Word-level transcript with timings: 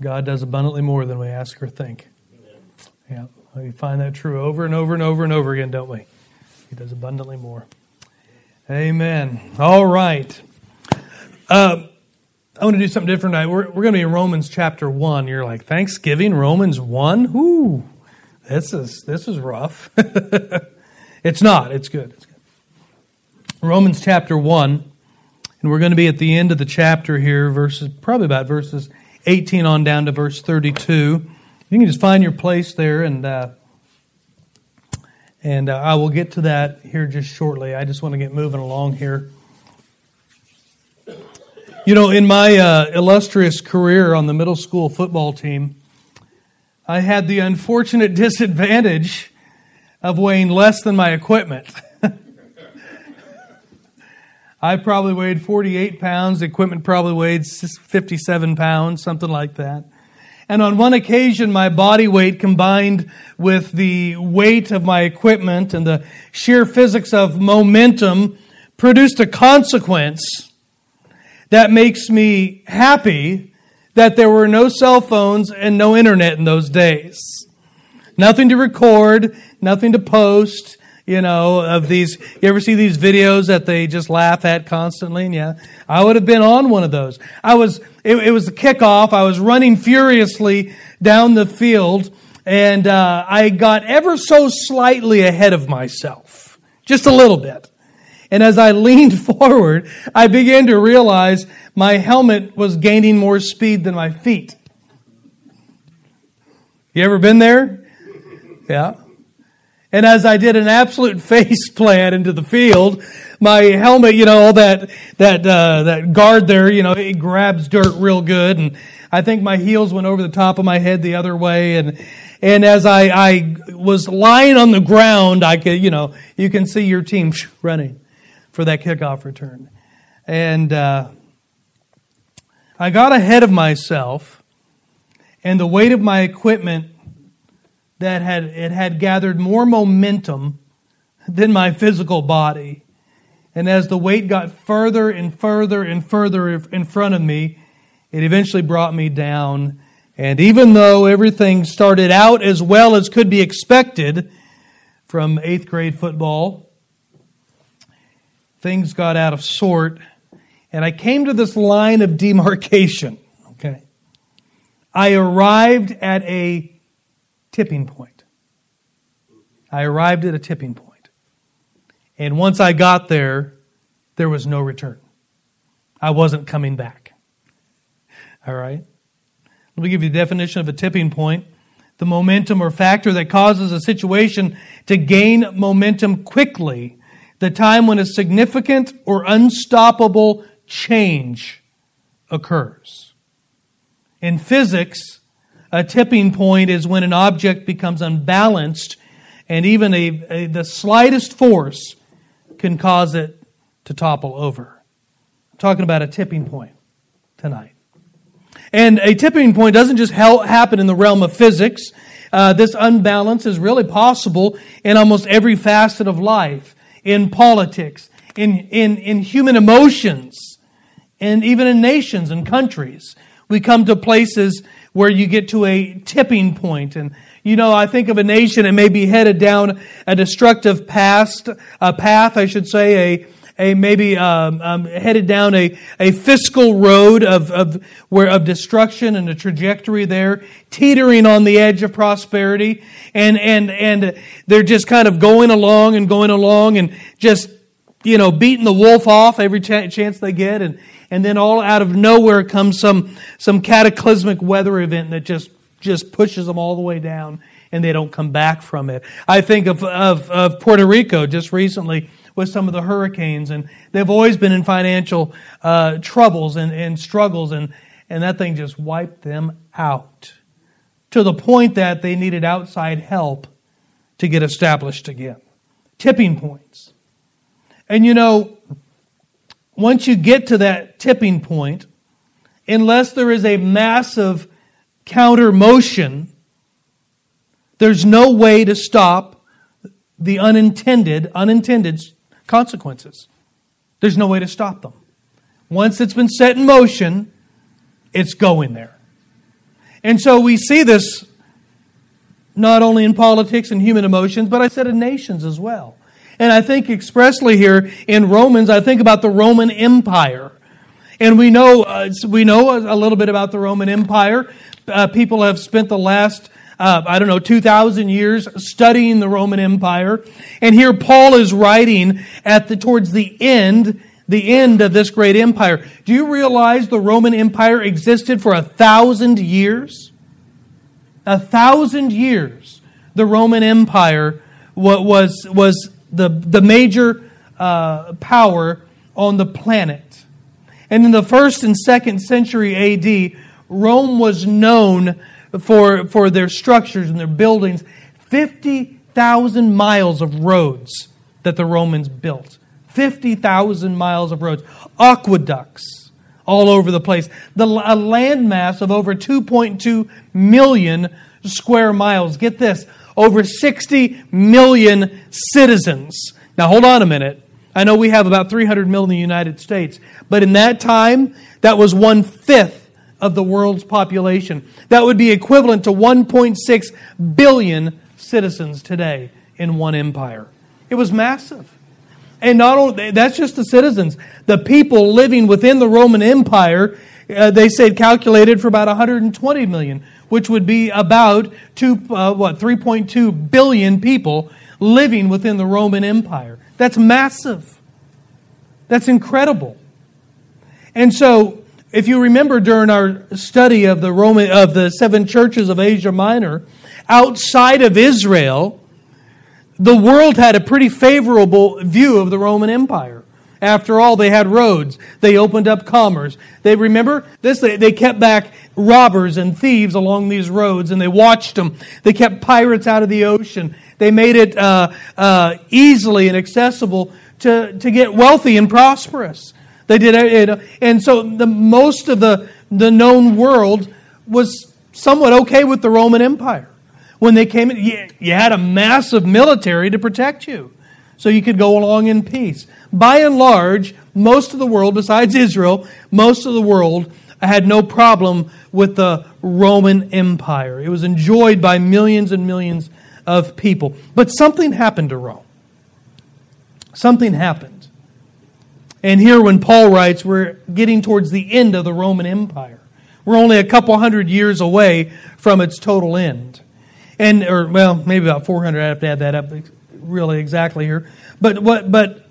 God 0.00 0.24
does 0.24 0.42
abundantly 0.42 0.82
more 0.82 1.04
than 1.04 1.18
we 1.18 1.26
ask 1.26 1.60
or 1.62 1.68
think. 1.68 2.08
Yeah, 3.10 3.26
we 3.56 3.70
find 3.70 4.00
that 4.00 4.14
true 4.14 4.40
over 4.40 4.64
and 4.64 4.74
over 4.74 4.94
and 4.94 5.02
over 5.02 5.24
and 5.24 5.32
over 5.32 5.52
again, 5.52 5.70
don't 5.70 5.88
we? 5.88 6.06
He 6.68 6.76
does 6.76 6.92
abundantly 6.92 7.36
more. 7.36 7.66
Amen. 8.70 9.40
All 9.58 9.86
right. 9.86 10.40
Uh, 11.48 11.86
I 12.60 12.64
want 12.64 12.74
to 12.74 12.78
do 12.78 12.88
something 12.88 13.06
different 13.06 13.32
tonight. 13.32 13.46
We're, 13.46 13.66
we're 13.66 13.82
going 13.82 13.94
to 13.94 13.98
be 13.98 14.02
in 14.02 14.12
Romans 14.12 14.48
chapter 14.48 14.90
1. 14.90 15.26
You're 15.26 15.44
like, 15.44 15.64
Thanksgiving, 15.64 16.34
Romans 16.34 16.78
1? 16.78 17.32
Whoo, 17.32 17.84
this 18.48 18.74
is, 18.74 19.02
this 19.06 19.26
is 19.26 19.38
rough. 19.38 19.90
it's 21.24 21.42
not. 21.42 21.72
It's 21.72 21.88
good. 21.88 22.12
It's 22.12 22.26
good. 22.26 22.36
Romans 23.62 24.00
chapter 24.00 24.36
1. 24.36 24.92
And 25.60 25.70
we're 25.70 25.78
going 25.78 25.92
to 25.92 25.96
be 25.96 26.06
at 26.06 26.18
the 26.18 26.36
end 26.36 26.52
of 26.52 26.58
the 26.58 26.64
chapter 26.64 27.18
here, 27.18 27.50
verses, 27.50 27.88
probably 28.00 28.26
about 28.26 28.46
verses 28.46 28.90
18 29.28 29.66
on 29.66 29.84
down 29.84 30.06
to 30.06 30.12
verse 30.12 30.40
32. 30.40 30.94
You 31.68 31.78
can 31.78 31.86
just 31.86 32.00
find 32.00 32.22
your 32.22 32.32
place 32.32 32.72
there, 32.72 33.02
and 33.02 33.26
uh, 33.26 33.50
and 35.42 35.68
uh, 35.68 35.76
I 35.76 35.96
will 35.96 36.08
get 36.08 36.32
to 36.32 36.40
that 36.42 36.80
here 36.80 37.06
just 37.06 37.28
shortly. 37.28 37.74
I 37.74 37.84
just 37.84 38.02
want 38.02 38.14
to 38.14 38.18
get 38.18 38.32
moving 38.32 38.58
along 38.58 38.94
here. 38.94 39.30
You 41.86 41.94
know, 41.94 42.08
in 42.08 42.26
my 42.26 42.56
uh, 42.56 42.86
illustrious 42.94 43.60
career 43.60 44.14
on 44.14 44.26
the 44.26 44.34
middle 44.34 44.56
school 44.56 44.88
football 44.88 45.34
team, 45.34 45.76
I 46.86 47.00
had 47.00 47.28
the 47.28 47.40
unfortunate 47.40 48.14
disadvantage 48.14 49.30
of 50.02 50.18
weighing 50.18 50.48
less 50.48 50.82
than 50.82 50.96
my 50.96 51.10
equipment. 51.10 51.68
I 54.60 54.76
probably 54.76 55.12
weighed 55.12 55.40
48 55.40 56.00
pounds. 56.00 56.40
The 56.40 56.46
equipment 56.46 56.82
probably 56.82 57.12
weighed 57.12 57.46
57 57.46 58.56
pounds, 58.56 59.02
something 59.02 59.28
like 59.28 59.54
that. 59.54 59.84
And 60.48 60.62
on 60.62 60.78
one 60.78 60.94
occasion, 60.94 61.52
my 61.52 61.68
body 61.68 62.08
weight 62.08 62.40
combined 62.40 63.08
with 63.36 63.72
the 63.72 64.16
weight 64.16 64.70
of 64.72 64.82
my 64.82 65.02
equipment 65.02 65.74
and 65.74 65.86
the 65.86 66.04
sheer 66.32 66.64
physics 66.66 67.12
of 67.12 67.40
momentum 67.40 68.38
produced 68.76 69.20
a 69.20 69.26
consequence 69.26 70.50
that 71.50 71.70
makes 71.70 72.08
me 72.08 72.64
happy 72.66 73.54
that 73.94 74.16
there 74.16 74.30
were 74.30 74.48
no 74.48 74.68
cell 74.68 75.00
phones 75.00 75.52
and 75.52 75.78
no 75.78 75.96
internet 75.96 76.38
in 76.38 76.44
those 76.44 76.68
days. 76.70 77.46
Nothing 78.16 78.48
to 78.48 78.56
record, 78.56 79.36
nothing 79.60 79.92
to 79.92 79.98
post, 79.98 80.77
you 81.08 81.22
know, 81.22 81.60
of 81.60 81.88
these. 81.88 82.18
You 82.42 82.48
ever 82.48 82.60
see 82.60 82.74
these 82.74 82.98
videos 82.98 83.46
that 83.46 83.64
they 83.64 83.86
just 83.86 84.10
laugh 84.10 84.44
at 84.44 84.66
constantly? 84.66 85.24
And 85.24 85.34
yeah, 85.34 85.54
I 85.88 86.04
would 86.04 86.16
have 86.16 86.26
been 86.26 86.42
on 86.42 86.68
one 86.68 86.84
of 86.84 86.90
those. 86.90 87.18
I 87.42 87.54
was, 87.54 87.80
it, 88.04 88.16
it 88.16 88.30
was 88.30 88.46
the 88.46 88.52
kickoff. 88.52 89.12
I 89.12 89.22
was 89.22 89.40
running 89.40 89.76
furiously 89.76 90.74
down 91.00 91.34
the 91.34 91.46
field 91.46 92.14
and 92.44 92.86
uh, 92.86 93.26
I 93.28 93.50
got 93.50 93.84
ever 93.84 94.16
so 94.16 94.48
slightly 94.50 95.20
ahead 95.20 95.52
of 95.52 95.68
myself, 95.68 96.58
just 96.84 97.06
a 97.06 97.10
little 97.10 97.36
bit. 97.36 97.70
And 98.30 98.42
as 98.42 98.58
I 98.58 98.72
leaned 98.72 99.18
forward, 99.18 99.90
I 100.14 100.28
began 100.28 100.66
to 100.66 100.78
realize 100.78 101.46
my 101.74 101.94
helmet 101.94 102.56
was 102.56 102.76
gaining 102.76 103.16
more 103.16 103.40
speed 103.40 103.84
than 103.84 103.94
my 103.94 104.10
feet. 104.10 104.56
You 106.92 107.04
ever 107.04 107.18
been 107.18 107.38
there? 107.38 107.86
Yeah. 108.68 108.94
And 109.90 110.04
as 110.04 110.26
I 110.26 110.36
did 110.36 110.56
an 110.56 110.68
absolute 110.68 111.20
face 111.22 111.70
plant 111.70 112.14
into 112.14 112.32
the 112.32 112.42
field, 112.42 113.02
my 113.40 113.62
helmet, 113.62 114.14
you 114.14 114.24
know, 114.24 114.38
all 114.38 114.52
that, 114.54 114.90
that, 115.16 115.46
uh, 115.46 115.84
that 115.84 116.12
guard 116.12 116.46
there, 116.46 116.70
you 116.70 116.82
know, 116.82 116.92
it 116.92 117.18
grabs 117.18 117.68
dirt 117.68 117.94
real 117.96 118.20
good. 118.20 118.58
And 118.58 118.76
I 119.10 119.22
think 119.22 119.42
my 119.42 119.56
heels 119.56 119.92
went 119.92 120.06
over 120.06 120.22
the 120.22 120.28
top 120.28 120.58
of 120.58 120.64
my 120.64 120.78
head 120.78 121.02
the 121.02 121.14
other 121.14 121.36
way. 121.36 121.76
And, 121.76 122.04
and 122.42 122.64
as 122.64 122.84
I, 122.84 123.08
I 123.08 123.56
was 123.68 124.08
lying 124.08 124.56
on 124.56 124.72
the 124.72 124.80
ground, 124.80 125.44
I 125.44 125.56
could, 125.56 125.82
you 125.82 125.90
know, 125.90 126.14
you 126.36 126.50
can 126.50 126.66
see 126.66 126.82
your 126.82 127.02
team 127.02 127.32
running 127.62 128.00
for 128.52 128.64
that 128.64 128.82
kickoff 128.82 129.24
return. 129.24 129.70
And, 130.26 130.72
uh, 130.72 131.10
I 132.80 132.90
got 132.90 133.10
ahead 133.10 133.42
of 133.42 133.50
myself 133.50 134.40
and 135.42 135.58
the 135.58 135.66
weight 135.66 135.90
of 135.90 136.00
my 136.00 136.20
equipment 136.20 136.92
that 137.98 138.22
had 138.22 138.44
it 138.44 138.72
had 138.72 139.00
gathered 139.00 139.38
more 139.38 139.66
momentum 139.66 140.58
than 141.26 141.52
my 141.52 141.72
physical 141.72 142.22
body. 142.22 142.82
And 143.54 143.68
as 143.68 143.88
the 143.88 143.98
weight 143.98 144.28
got 144.28 144.52
further 144.52 145.10
and 145.10 145.38
further 145.38 145.82
and 145.82 146.04
further 146.04 146.48
in 146.48 146.84
front 146.84 147.14
of 147.14 147.20
me, 147.20 147.58
it 148.12 148.22
eventually 148.22 148.62
brought 148.62 148.94
me 148.94 149.08
down. 149.08 149.80
And 150.16 150.40
even 150.40 150.72
though 150.72 151.06
everything 151.06 151.64
started 151.64 152.10
out 152.10 152.42
as 152.42 152.62
well 152.62 152.94
as 152.94 153.08
could 153.08 153.28
be 153.28 153.40
expected 153.40 154.30
from 155.06 155.40
eighth 155.42 155.66
grade 155.66 155.98
football, 155.98 156.70
things 158.60 158.92
got 158.92 159.16
out 159.16 159.32
of 159.32 159.42
sort. 159.42 159.98
And 160.72 160.84
I 160.84 160.90
came 160.90 161.24
to 161.24 161.32
this 161.32 161.56
line 161.56 162.02
of 162.02 162.16
demarcation. 162.16 163.18
Okay. 163.52 163.82
I 164.94 165.14
arrived 165.14 165.92
at 165.92 166.22
a 166.24 166.77
tipping 167.58 167.86
point. 167.86 168.22
I 169.68 169.82
arrived 169.82 170.24
at 170.24 170.32
a 170.32 170.38
tipping 170.38 170.76
point. 170.76 171.08
And 172.16 172.38
once 172.38 172.60
I 172.60 172.72
got 172.72 173.08
there, 173.08 173.54
there 174.14 174.28
was 174.28 174.46
no 174.46 174.60
return. 174.60 175.00
I 176.00 176.10
wasn't 176.10 176.46
coming 176.46 176.76
back. 176.76 177.14
All 178.46 178.54
right? 178.54 178.84
Let 179.76 179.82
me 179.82 179.88
give 179.88 180.04
you 180.04 180.08
the 180.08 180.16
definition 180.16 180.60
of 180.60 180.68
a 180.68 180.72
tipping 180.72 181.10
point 181.10 181.46
the 181.96 182.06
momentum 182.06 182.62
or 182.62 182.70
factor 182.70 183.12
that 183.12 183.28
causes 183.28 183.72
a 183.72 183.80
situation 183.80 184.56
to 184.86 184.96
gain 184.96 185.44
momentum 185.52 186.22
quickly, 186.22 186.96
the 187.40 187.50
time 187.50 187.88
when 187.88 187.98
a 187.98 188.06
significant 188.06 188.92
or 189.04 189.24
unstoppable 189.26 190.44
change 190.64 191.64
occurs. 192.30 193.14
In 194.20 194.38
physics, 194.38 195.17
a 195.70 195.84
tipping 195.84 196.32
point 196.32 196.70
is 196.70 196.86
when 196.86 197.02
an 197.02 197.12
object 197.12 197.66
becomes 197.66 198.02
unbalanced, 198.02 198.96
and 199.48 199.66
even 199.66 199.94
a, 199.94 200.26
a, 200.30 200.46
the 200.46 200.64
slightest 200.64 201.36
force 201.36 201.96
can 202.58 202.78
cause 202.78 203.14
it 203.14 203.42
to 203.84 203.94
topple 203.94 204.34
over. 204.34 204.82
I'm 205.52 205.58
talking 205.58 205.82
about 205.82 206.02
a 206.02 206.06
tipping 206.06 206.48
point 206.48 206.72
tonight. 207.36 207.74
And 208.72 208.98
a 208.98 209.14
tipping 209.14 209.54
point 209.54 209.74
doesn't 209.74 209.96
just 209.96 210.12
happen 210.12 210.78
in 210.78 210.86
the 210.86 210.94
realm 210.94 211.22
of 211.22 211.34
physics. 211.34 211.90
Uh, 212.32 212.52
this 212.52 212.74
unbalance 212.78 213.46
is 213.46 213.58
really 213.58 213.84
possible 213.84 214.58
in 214.84 214.96
almost 214.96 215.26
every 215.26 215.56
facet 215.56 216.06
of 216.06 216.18
life, 216.18 216.74
in 217.02 217.30
politics, 217.30 218.10
in, 218.36 218.58
in, 218.70 218.98
in 218.98 219.20
human 219.20 219.56
emotions, 219.56 220.58
and 221.20 221.42
even 221.42 221.66
in 221.66 221.80
nations 221.80 222.30
and 222.30 222.46
countries. 222.46 223.16
We 223.48 223.60
come 223.60 223.86
to 223.86 223.96
places 223.96 224.62
where 224.92 225.10
you 225.10 225.26
get 225.26 225.48
to 225.48 225.64
a 225.64 225.94
tipping 226.04 226.54
point. 226.54 226.96
And, 226.96 227.14
you 227.42 227.56
know, 227.56 227.72
I 227.72 227.86
think 227.86 228.08
of 228.08 228.18
a 228.18 228.24
nation 228.24 228.64
that 228.64 228.72
may 228.72 228.88
be 228.88 229.06
headed 229.06 229.38
down 229.38 229.80
a 230.06 230.16
destructive 230.16 230.86
past, 230.86 231.48
a 231.80 231.92
path, 231.92 232.36
I 232.36 232.46
should 232.46 232.66
say, 232.66 233.14
a, 233.14 233.26
a 233.60 233.74
maybe 233.74 234.16
um, 234.16 234.60
um, 234.60 234.84
headed 234.84 235.26
down 235.26 235.54
a, 235.54 235.78
a 235.98 236.12
fiscal 236.12 236.78
road 236.78 237.24
of, 237.24 237.50
of, 237.50 237.84
where, 238.08 238.28
of 238.28 238.44
destruction 238.44 239.16
and 239.16 239.28
a 239.28 239.34
trajectory 239.34 240.04
there, 240.04 240.44
teetering 240.70 241.26
on 241.26 241.44
the 241.44 241.58
edge 241.58 241.82
of 241.82 241.92
prosperity. 241.92 242.82
And, 243.14 243.38
and, 243.38 243.70
and 243.70 244.16
they're 244.46 244.62
just 244.62 244.86
kind 244.86 245.08
of 245.08 245.18
going 245.18 245.50
along 245.50 245.96
and 245.96 246.08
going 246.08 246.30
along 246.30 246.78
and 246.78 246.96
just, 247.18 247.50
you 248.04 248.16
know, 248.16 248.30
beating 248.30 248.64
the 248.64 248.72
wolf 248.72 249.08
off 249.08 249.40
every 249.40 249.60
ch- 249.60 249.92
chance 249.92 250.18
they 250.20 250.32
get. 250.32 250.62
And, 250.62 250.78
and 251.10 251.24
then 251.24 251.38
all 251.38 251.60
out 251.60 251.82
of 251.82 251.94
nowhere 251.94 252.44
comes 252.44 252.78
some, 252.78 253.16
some 253.38 253.60
cataclysmic 253.60 254.42
weather 254.42 254.80
event 254.80 255.10
that 255.10 255.20
just, 255.20 255.50
just 255.80 256.12
pushes 256.12 256.46
them 256.46 256.58
all 256.58 256.76
the 256.76 256.82
way 256.82 256.98
down 256.98 257.40
and 257.72 257.84
they 257.84 257.92
don't 257.92 258.10
come 258.10 258.30
back 258.30 258.62
from 258.62 258.90
it. 258.90 259.02
I 259.26 259.40
think 259.40 259.66
of, 259.66 259.84
of, 259.84 260.30
of 260.30 260.60
Puerto 260.60 260.86
Rico 260.86 261.26
just 261.26 261.52
recently 261.52 262.10
with 262.34 262.48
some 262.48 262.68
of 262.68 262.72
the 262.72 262.82
hurricanes, 262.82 263.50
and 263.50 263.68
they've 263.92 264.08
always 264.08 264.36
been 264.36 264.52
in 264.52 264.62
financial 264.62 265.34
uh, 265.62 265.98
troubles 265.98 266.56
and, 266.56 266.72
and 266.72 266.98
struggles, 266.98 267.50
and, 267.52 267.74
and 268.08 268.22
that 268.22 268.38
thing 268.38 268.54
just 268.54 268.78
wiped 268.78 269.22
them 269.22 269.58
out 269.76 270.34
to 271.10 271.22
the 271.22 271.34
point 271.34 271.74
that 271.74 272.00
they 272.02 272.14
needed 272.14 272.44
outside 272.44 273.00
help 273.00 273.46
to 274.18 274.28
get 274.28 274.42
established 274.42 275.08
again. 275.08 275.40
Tipping 275.98 276.38
points. 276.38 276.92
And 277.88 278.04
you 278.04 278.14
know, 278.14 278.57
once 279.78 280.08
you 280.08 280.16
get 280.16 280.48
to 280.48 280.58
that 280.58 280.98
tipping 280.98 281.40
point, 281.40 281.86
unless 282.66 283.12
there 283.12 283.30
is 283.30 283.44
a 283.44 283.56
massive 283.56 284.48
counter 285.04 285.52
motion, 285.52 286.28
there's 287.78 288.04
no 288.04 288.32
way 288.32 288.64
to 288.64 288.74
stop 288.74 289.40
the 290.18 290.36
unintended, 290.36 291.30
unintended 291.32 292.00
consequences. 292.48 293.28
There's 294.00 294.18
no 294.18 294.26
way 294.26 294.40
to 294.40 294.48
stop 294.48 294.82
them. 294.82 294.94
Once 295.68 296.00
it's 296.00 296.14
been 296.14 296.28
set 296.28 296.56
in 296.56 296.66
motion, 296.66 297.32
it's 298.12 298.34
going 298.34 298.74
there. 298.74 298.98
And 300.02 300.20
so 300.20 300.40
we 300.40 300.56
see 300.56 300.82
this 300.82 301.24
not 302.56 302.82
only 302.82 303.04
in 303.04 303.14
politics 303.14 303.70
and 303.70 303.80
human 303.80 304.04
emotions, 304.04 304.48
but 304.48 304.60
I 304.60 304.66
said 304.66 304.88
in 304.88 304.98
nations 304.98 305.44
as 305.44 305.60
well. 305.60 305.97
And 306.38 306.52
I 306.52 306.60
think 306.60 306.88
expressly 306.88 307.56
here 307.56 307.90
in 308.06 308.28
Romans, 308.28 308.70
I 308.70 308.80
think 308.80 309.00
about 309.00 309.22
the 309.22 309.30
Roman 309.30 309.70
Empire. 309.70 310.52
And 311.20 311.36
we 311.36 311.50
know, 311.50 311.82
uh, 311.82 312.10
we 312.28 312.44
know 312.44 312.76
a, 312.76 312.94
little 312.94 313.16
bit 313.16 313.28
about 313.28 313.50
the 313.50 313.58
Roman 313.58 313.88
Empire. 313.88 314.52
Uh, 314.86 315.08
people 315.08 315.42
have 315.42 315.58
spent 315.58 315.88
the 315.88 315.98
last, 315.98 316.48
uh, 316.78 317.02
I 317.04 317.18
don't 317.18 317.26
know, 317.26 317.40
2,000 317.40 318.08
years 318.08 318.46
studying 318.64 319.18
the 319.18 319.28
Roman 319.28 319.58
Empire. 319.58 320.24
And 320.60 320.76
here 320.76 320.94
Paul 320.94 321.34
is 321.34 321.52
writing 321.52 322.20
at 322.44 322.68
the, 322.68 322.76
towards 322.76 323.10
the 323.10 323.36
end, 323.40 324.00
the 324.28 324.48
end 324.48 324.80
of 324.80 324.92
this 324.92 325.10
great 325.10 325.34
empire. 325.34 325.84
Do 326.04 326.12
you 326.12 326.32
realize 326.32 326.88
the 326.88 327.00
Roman 327.00 327.34
Empire 327.34 327.82
existed 327.82 328.40
for 328.40 328.54
a 328.54 328.62
thousand 328.62 329.40
years? 329.40 330.12
A 331.26 331.38
thousand 331.38 332.12
years, 332.12 332.80
the 333.16 333.26
Roman 333.26 333.64
Empire 333.64 334.40
was, 334.76 335.46
was 335.50 335.90
the, 336.12 336.28
the 336.28 336.60
major 336.60 337.30
uh, 337.58 338.14
power 338.14 338.82
on 339.16 339.36
the 339.36 339.46
planet. 339.46 340.24
And 340.90 341.04
in 341.04 341.10
the 341.10 341.22
first 341.22 341.62
and 341.62 341.76
second 341.76 342.20
century 342.20 342.74
AD, 342.74 343.38
Rome 343.68 344.18
was 344.18 344.46
known 344.46 345.20
for, 345.60 346.06
for 346.06 346.30
their 346.30 346.48
structures 346.48 347.10
and 347.10 347.18
their 347.18 347.26
buildings. 347.26 347.84
50,000 348.20 349.74
miles 349.74 350.22
of 350.22 350.40
roads 350.40 351.08
that 351.42 351.56
the 351.56 351.66
Romans 351.66 352.08
built. 352.08 352.58
50,000 352.88 353.96
miles 353.96 354.32
of 354.32 354.42
roads. 354.42 354.62
Aqueducts 354.98 356.10
all 356.46 356.68
over 356.68 356.90
the 356.90 357.00
place. 357.00 357.28
The, 357.54 357.66
a 357.66 357.94
landmass 357.94 358.80
of 358.80 358.90
over 358.90 359.14
2.2 359.14 360.08
million 360.32 361.14
square 361.44 361.92
miles. 361.92 362.36
Get 362.36 362.58
this 362.58 362.86
over 363.18 363.42
60 363.42 364.22
million 364.30 365.20
citizens. 365.30 366.32
Now, 366.56 366.68
hold 366.68 366.84
on 366.84 367.02
a 367.02 367.06
minute. 367.06 367.42
I 367.74 367.84
know 367.84 367.96
we 367.96 368.10
have 368.10 368.26
about 368.26 368.48
300 368.48 368.88
million 368.88 369.10
in 369.10 369.16
the 369.16 369.20
United 369.20 369.60
States, 369.60 369.98
but 370.30 370.42
in 370.42 370.54
that 370.54 370.80
time, 370.80 371.34
that 371.60 371.76
was 371.76 371.94
one 371.94 372.22
fifth 372.22 372.90
of 373.20 373.34
the 373.34 373.42
world's 373.42 373.82
population. 373.82 374.66
That 374.88 375.02
would 375.02 375.18
be 375.18 375.32
equivalent 375.32 375.84
to 375.84 375.90
1.6 375.90 377.34
billion 377.34 378.00
citizens 378.16 378.82
today 378.82 379.30
in 379.56 379.76
one 379.76 379.96
empire. 379.96 380.46
It 380.88 380.94
was 380.94 381.12
massive. 381.12 381.76
And 382.40 382.56
not 382.56 382.78
only 382.78 383.10
that's 383.10 383.36
just 383.36 383.56
the 383.56 383.64
citizens, 383.64 384.16
the 384.46 384.58
people 384.58 385.12
living 385.12 385.48
within 385.48 385.80
the 385.80 385.88
Roman 385.88 386.22
Empire, 386.22 386.96
uh, 387.28 387.50
they 387.50 387.68
said 387.68 387.96
calculated 387.96 388.60
for 388.60 388.68
about 388.68 388.86
120 388.86 389.66
million 389.66 390.04
which 390.28 390.48
would 390.48 390.66
be 390.66 390.90
about 390.90 391.52
two, 391.74 392.02
uh, 392.10 392.34
what, 392.34 392.58
3.2 392.58 393.50
billion 393.50 394.00
people 394.00 394.50
living 394.80 395.28
within 395.28 395.56
the 395.56 395.66
Roman 395.66 396.04
Empire. 396.04 396.58
That's 396.76 396.96
massive. 396.96 397.78
That's 398.88 399.08
incredible. 399.08 399.76
And 400.94 401.12
so, 401.12 401.64
if 401.92 402.06
you 402.08 402.20
remember 402.20 402.60
during 402.60 402.90
our 402.90 403.24
study 403.34 403.84
of 403.84 404.00
the 404.00 404.12
Roman 404.12 404.50
of 404.50 404.74
the 404.74 404.90
seven 404.90 405.26
churches 405.26 405.68
of 405.68 405.78
Asia 405.80 406.12
Minor, 406.12 406.64
outside 407.08 407.82
of 407.82 407.96
Israel, 407.96 408.80
the 409.78 409.96
world 409.96 410.36
had 410.36 410.56
a 410.56 410.60
pretty 410.60 410.88
favorable 410.88 411.82
view 411.82 412.18
of 412.18 412.30
the 412.30 412.38
Roman 412.38 412.68
Empire. 412.68 413.17
After 413.60 414.00
all, 414.00 414.16
they 414.16 414.30
had 414.30 414.46
roads. 414.46 414.98
They 415.20 415.36
opened 415.36 415.66
up 415.66 415.84
commerce. 415.86 416.36
They 416.62 416.76
remember 416.76 417.26
this. 417.42 417.60
They, 417.60 417.76
they 417.76 417.92
kept 417.92 418.20
back 418.20 418.52
robbers 418.76 419.36
and 419.36 419.58
thieves 419.58 419.94
along 419.94 420.28
these 420.28 420.48
roads, 420.48 420.90
and 420.90 421.00
they 421.00 421.08
watched 421.08 421.54
them. 421.56 421.76
They 422.02 422.12
kept 422.12 422.40
pirates 422.40 422.86
out 422.86 423.02
of 423.02 423.08
the 423.08 423.24
ocean. 423.24 423.74
They 423.98 424.10
made 424.10 424.36
it 424.36 424.56
uh, 424.56 424.92
uh, 425.16 425.56
easily 425.70 426.28
and 426.28 426.36
accessible 426.36 427.12
to, 427.40 427.76
to 427.78 427.90
get 427.90 428.14
wealthy 428.14 428.56
and 428.56 428.68
prosperous. 428.68 429.54
They 429.88 429.98
did 429.98 430.14
it, 430.14 430.60
and 430.82 431.02
so 431.02 431.22
the 431.22 431.46
most 431.46 432.08
of 432.08 432.20
the 432.20 432.50
the 432.70 432.90
known 432.90 433.36
world 433.36 433.92
was 434.26 434.72
somewhat 434.92 435.32
okay 435.32 435.64
with 435.64 435.82
the 435.82 435.90
Roman 435.90 436.22
Empire. 436.22 436.68
When 437.18 437.34
they 437.34 437.46
came 437.46 437.70
in, 437.70 437.78
you, 437.78 438.08
you 438.18 438.32
had 438.32 438.52
a 438.52 438.58
massive 438.58 439.26
military 439.26 439.90
to 439.90 439.98
protect 439.98 440.46
you 440.46 440.72
so 441.16 441.28
you 441.28 441.42
could 441.42 441.58
go 441.58 441.76
along 441.76 442.06
in 442.06 442.22
peace. 442.22 442.66
By 442.92 443.18
and 443.18 443.38
large, 443.38 443.94
most 444.14 444.52
of 444.52 444.58
the 444.58 444.66
world, 444.66 444.94
besides 444.94 445.34
Israel, 445.34 445.86
most 446.10 446.46
of 446.46 446.54
the 446.54 446.62
world 446.62 447.12
had 447.40 447.66
no 447.66 447.82
problem 447.82 448.50
with 448.72 448.96
the 448.96 449.26
Roman 449.42 450.12
Empire. 450.12 450.80
It 450.80 450.88
was 450.88 451.04
enjoyed 451.04 451.60
by 451.60 451.78
millions 451.78 452.32
and 452.32 452.46
millions 452.46 452.90
of 453.26 453.56
people. 453.56 453.94
But 454.14 454.28
something 454.28 454.72
happened 454.72 455.10
to 455.10 455.16
Rome. 455.16 455.44
Something 456.94 457.34
happened. 457.34 457.88
And 459.02 459.20
here, 459.20 459.40
when 459.40 459.60
Paul 459.60 459.90
writes, 459.90 460.24
we're 460.24 460.54
getting 460.72 461.02
towards 461.02 461.30
the 461.30 461.52
end 461.52 461.76
of 461.76 461.84
the 461.84 461.92
Roman 461.92 462.26
Empire. 462.26 462.80
We're 463.24 463.36
only 463.36 463.58
a 463.58 463.64
couple 463.64 463.96
hundred 463.98 464.28
years 464.28 464.60
away 464.60 465.12
from 465.36 465.60
its 465.60 465.78
total 465.78 466.16
end. 466.16 466.62
And, 467.18 467.44
or, 467.44 467.68
well, 467.68 467.94
maybe 467.94 468.26
about 468.26 468.46
400. 468.46 468.80
I 468.80 468.86
have 468.86 469.00
to 469.00 469.06
add 469.06 469.18
that 469.20 469.34
up 469.34 469.52
really 469.92 470.40
exactly 470.40 470.86
here. 470.86 471.08
But 471.40 471.58
what, 471.60 471.92
but 471.92 472.27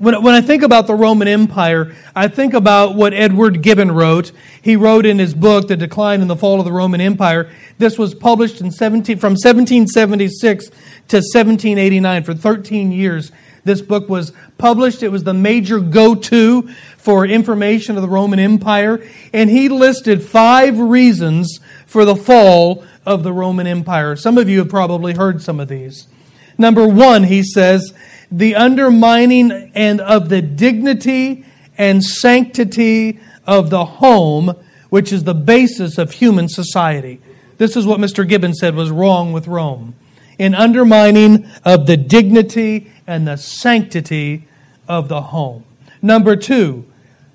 when, 0.00 0.22
when 0.22 0.34
I 0.34 0.40
think 0.40 0.62
about 0.62 0.86
the 0.86 0.94
Roman 0.94 1.28
Empire, 1.28 1.94
I 2.16 2.26
think 2.26 2.54
about 2.54 2.94
what 2.94 3.12
Edward 3.12 3.60
Gibbon 3.60 3.92
wrote. 3.92 4.32
He 4.62 4.74
wrote 4.74 5.04
in 5.04 5.18
his 5.18 5.34
book, 5.34 5.68
The 5.68 5.76
Decline 5.76 6.22
and 6.22 6.30
the 6.30 6.36
Fall 6.36 6.58
of 6.58 6.64
the 6.64 6.72
Roman 6.72 7.02
Empire. 7.02 7.50
This 7.76 7.98
was 7.98 8.14
published 8.14 8.62
in 8.62 8.70
17, 8.70 9.18
from 9.18 9.32
1776 9.32 10.68
to 10.68 11.16
1789 11.18 12.24
for 12.24 12.32
13 12.32 12.92
years. 12.92 13.30
This 13.64 13.82
book 13.82 14.08
was 14.08 14.32
published. 14.56 15.02
It 15.02 15.10
was 15.10 15.24
the 15.24 15.34
major 15.34 15.80
go 15.80 16.14
to 16.14 16.68
for 16.96 17.26
information 17.26 17.96
of 17.96 18.02
the 18.02 18.08
Roman 18.08 18.38
Empire. 18.38 19.06
And 19.34 19.50
he 19.50 19.68
listed 19.68 20.22
five 20.22 20.78
reasons 20.78 21.60
for 21.84 22.06
the 22.06 22.16
fall 22.16 22.84
of 23.04 23.22
the 23.22 23.34
Roman 23.34 23.66
Empire. 23.66 24.16
Some 24.16 24.38
of 24.38 24.48
you 24.48 24.60
have 24.60 24.70
probably 24.70 25.12
heard 25.12 25.42
some 25.42 25.60
of 25.60 25.68
these. 25.68 26.08
Number 26.56 26.88
one, 26.88 27.24
he 27.24 27.42
says, 27.42 27.92
the 28.30 28.54
undermining 28.54 29.72
and 29.74 30.00
of 30.00 30.28
the 30.28 30.42
dignity 30.42 31.44
and 31.76 32.04
sanctity 32.04 33.18
of 33.46 33.70
the 33.70 33.84
home, 33.84 34.54
which 34.90 35.12
is 35.12 35.24
the 35.24 35.34
basis 35.34 35.98
of 35.98 36.12
human 36.12 36.48
society. 36.48 37.20
This 37.58 37.76
is 37.76 37.86
what 37.86 38.00
Mr. 38.00 38.26
Gibbon 38.26 38.54
said 38.54 38.74
was 38.74 38.90
wrong 38.90 39.32
with 39.32 39.46
Rome. 39.46 39.94
In 40.38 40.54
undermining 40.54 41.46
of 41.64 41.86
the 41.86 41.96
dignity 41.96 42.90
and 43.06 43.26
the 43.26 43.36
sanctity 43.36 44.48
of 44.88 45.08
the 45.08 45.20
home. 45.20 45.64
Number 46.00 46.36
two, 46.36 46.86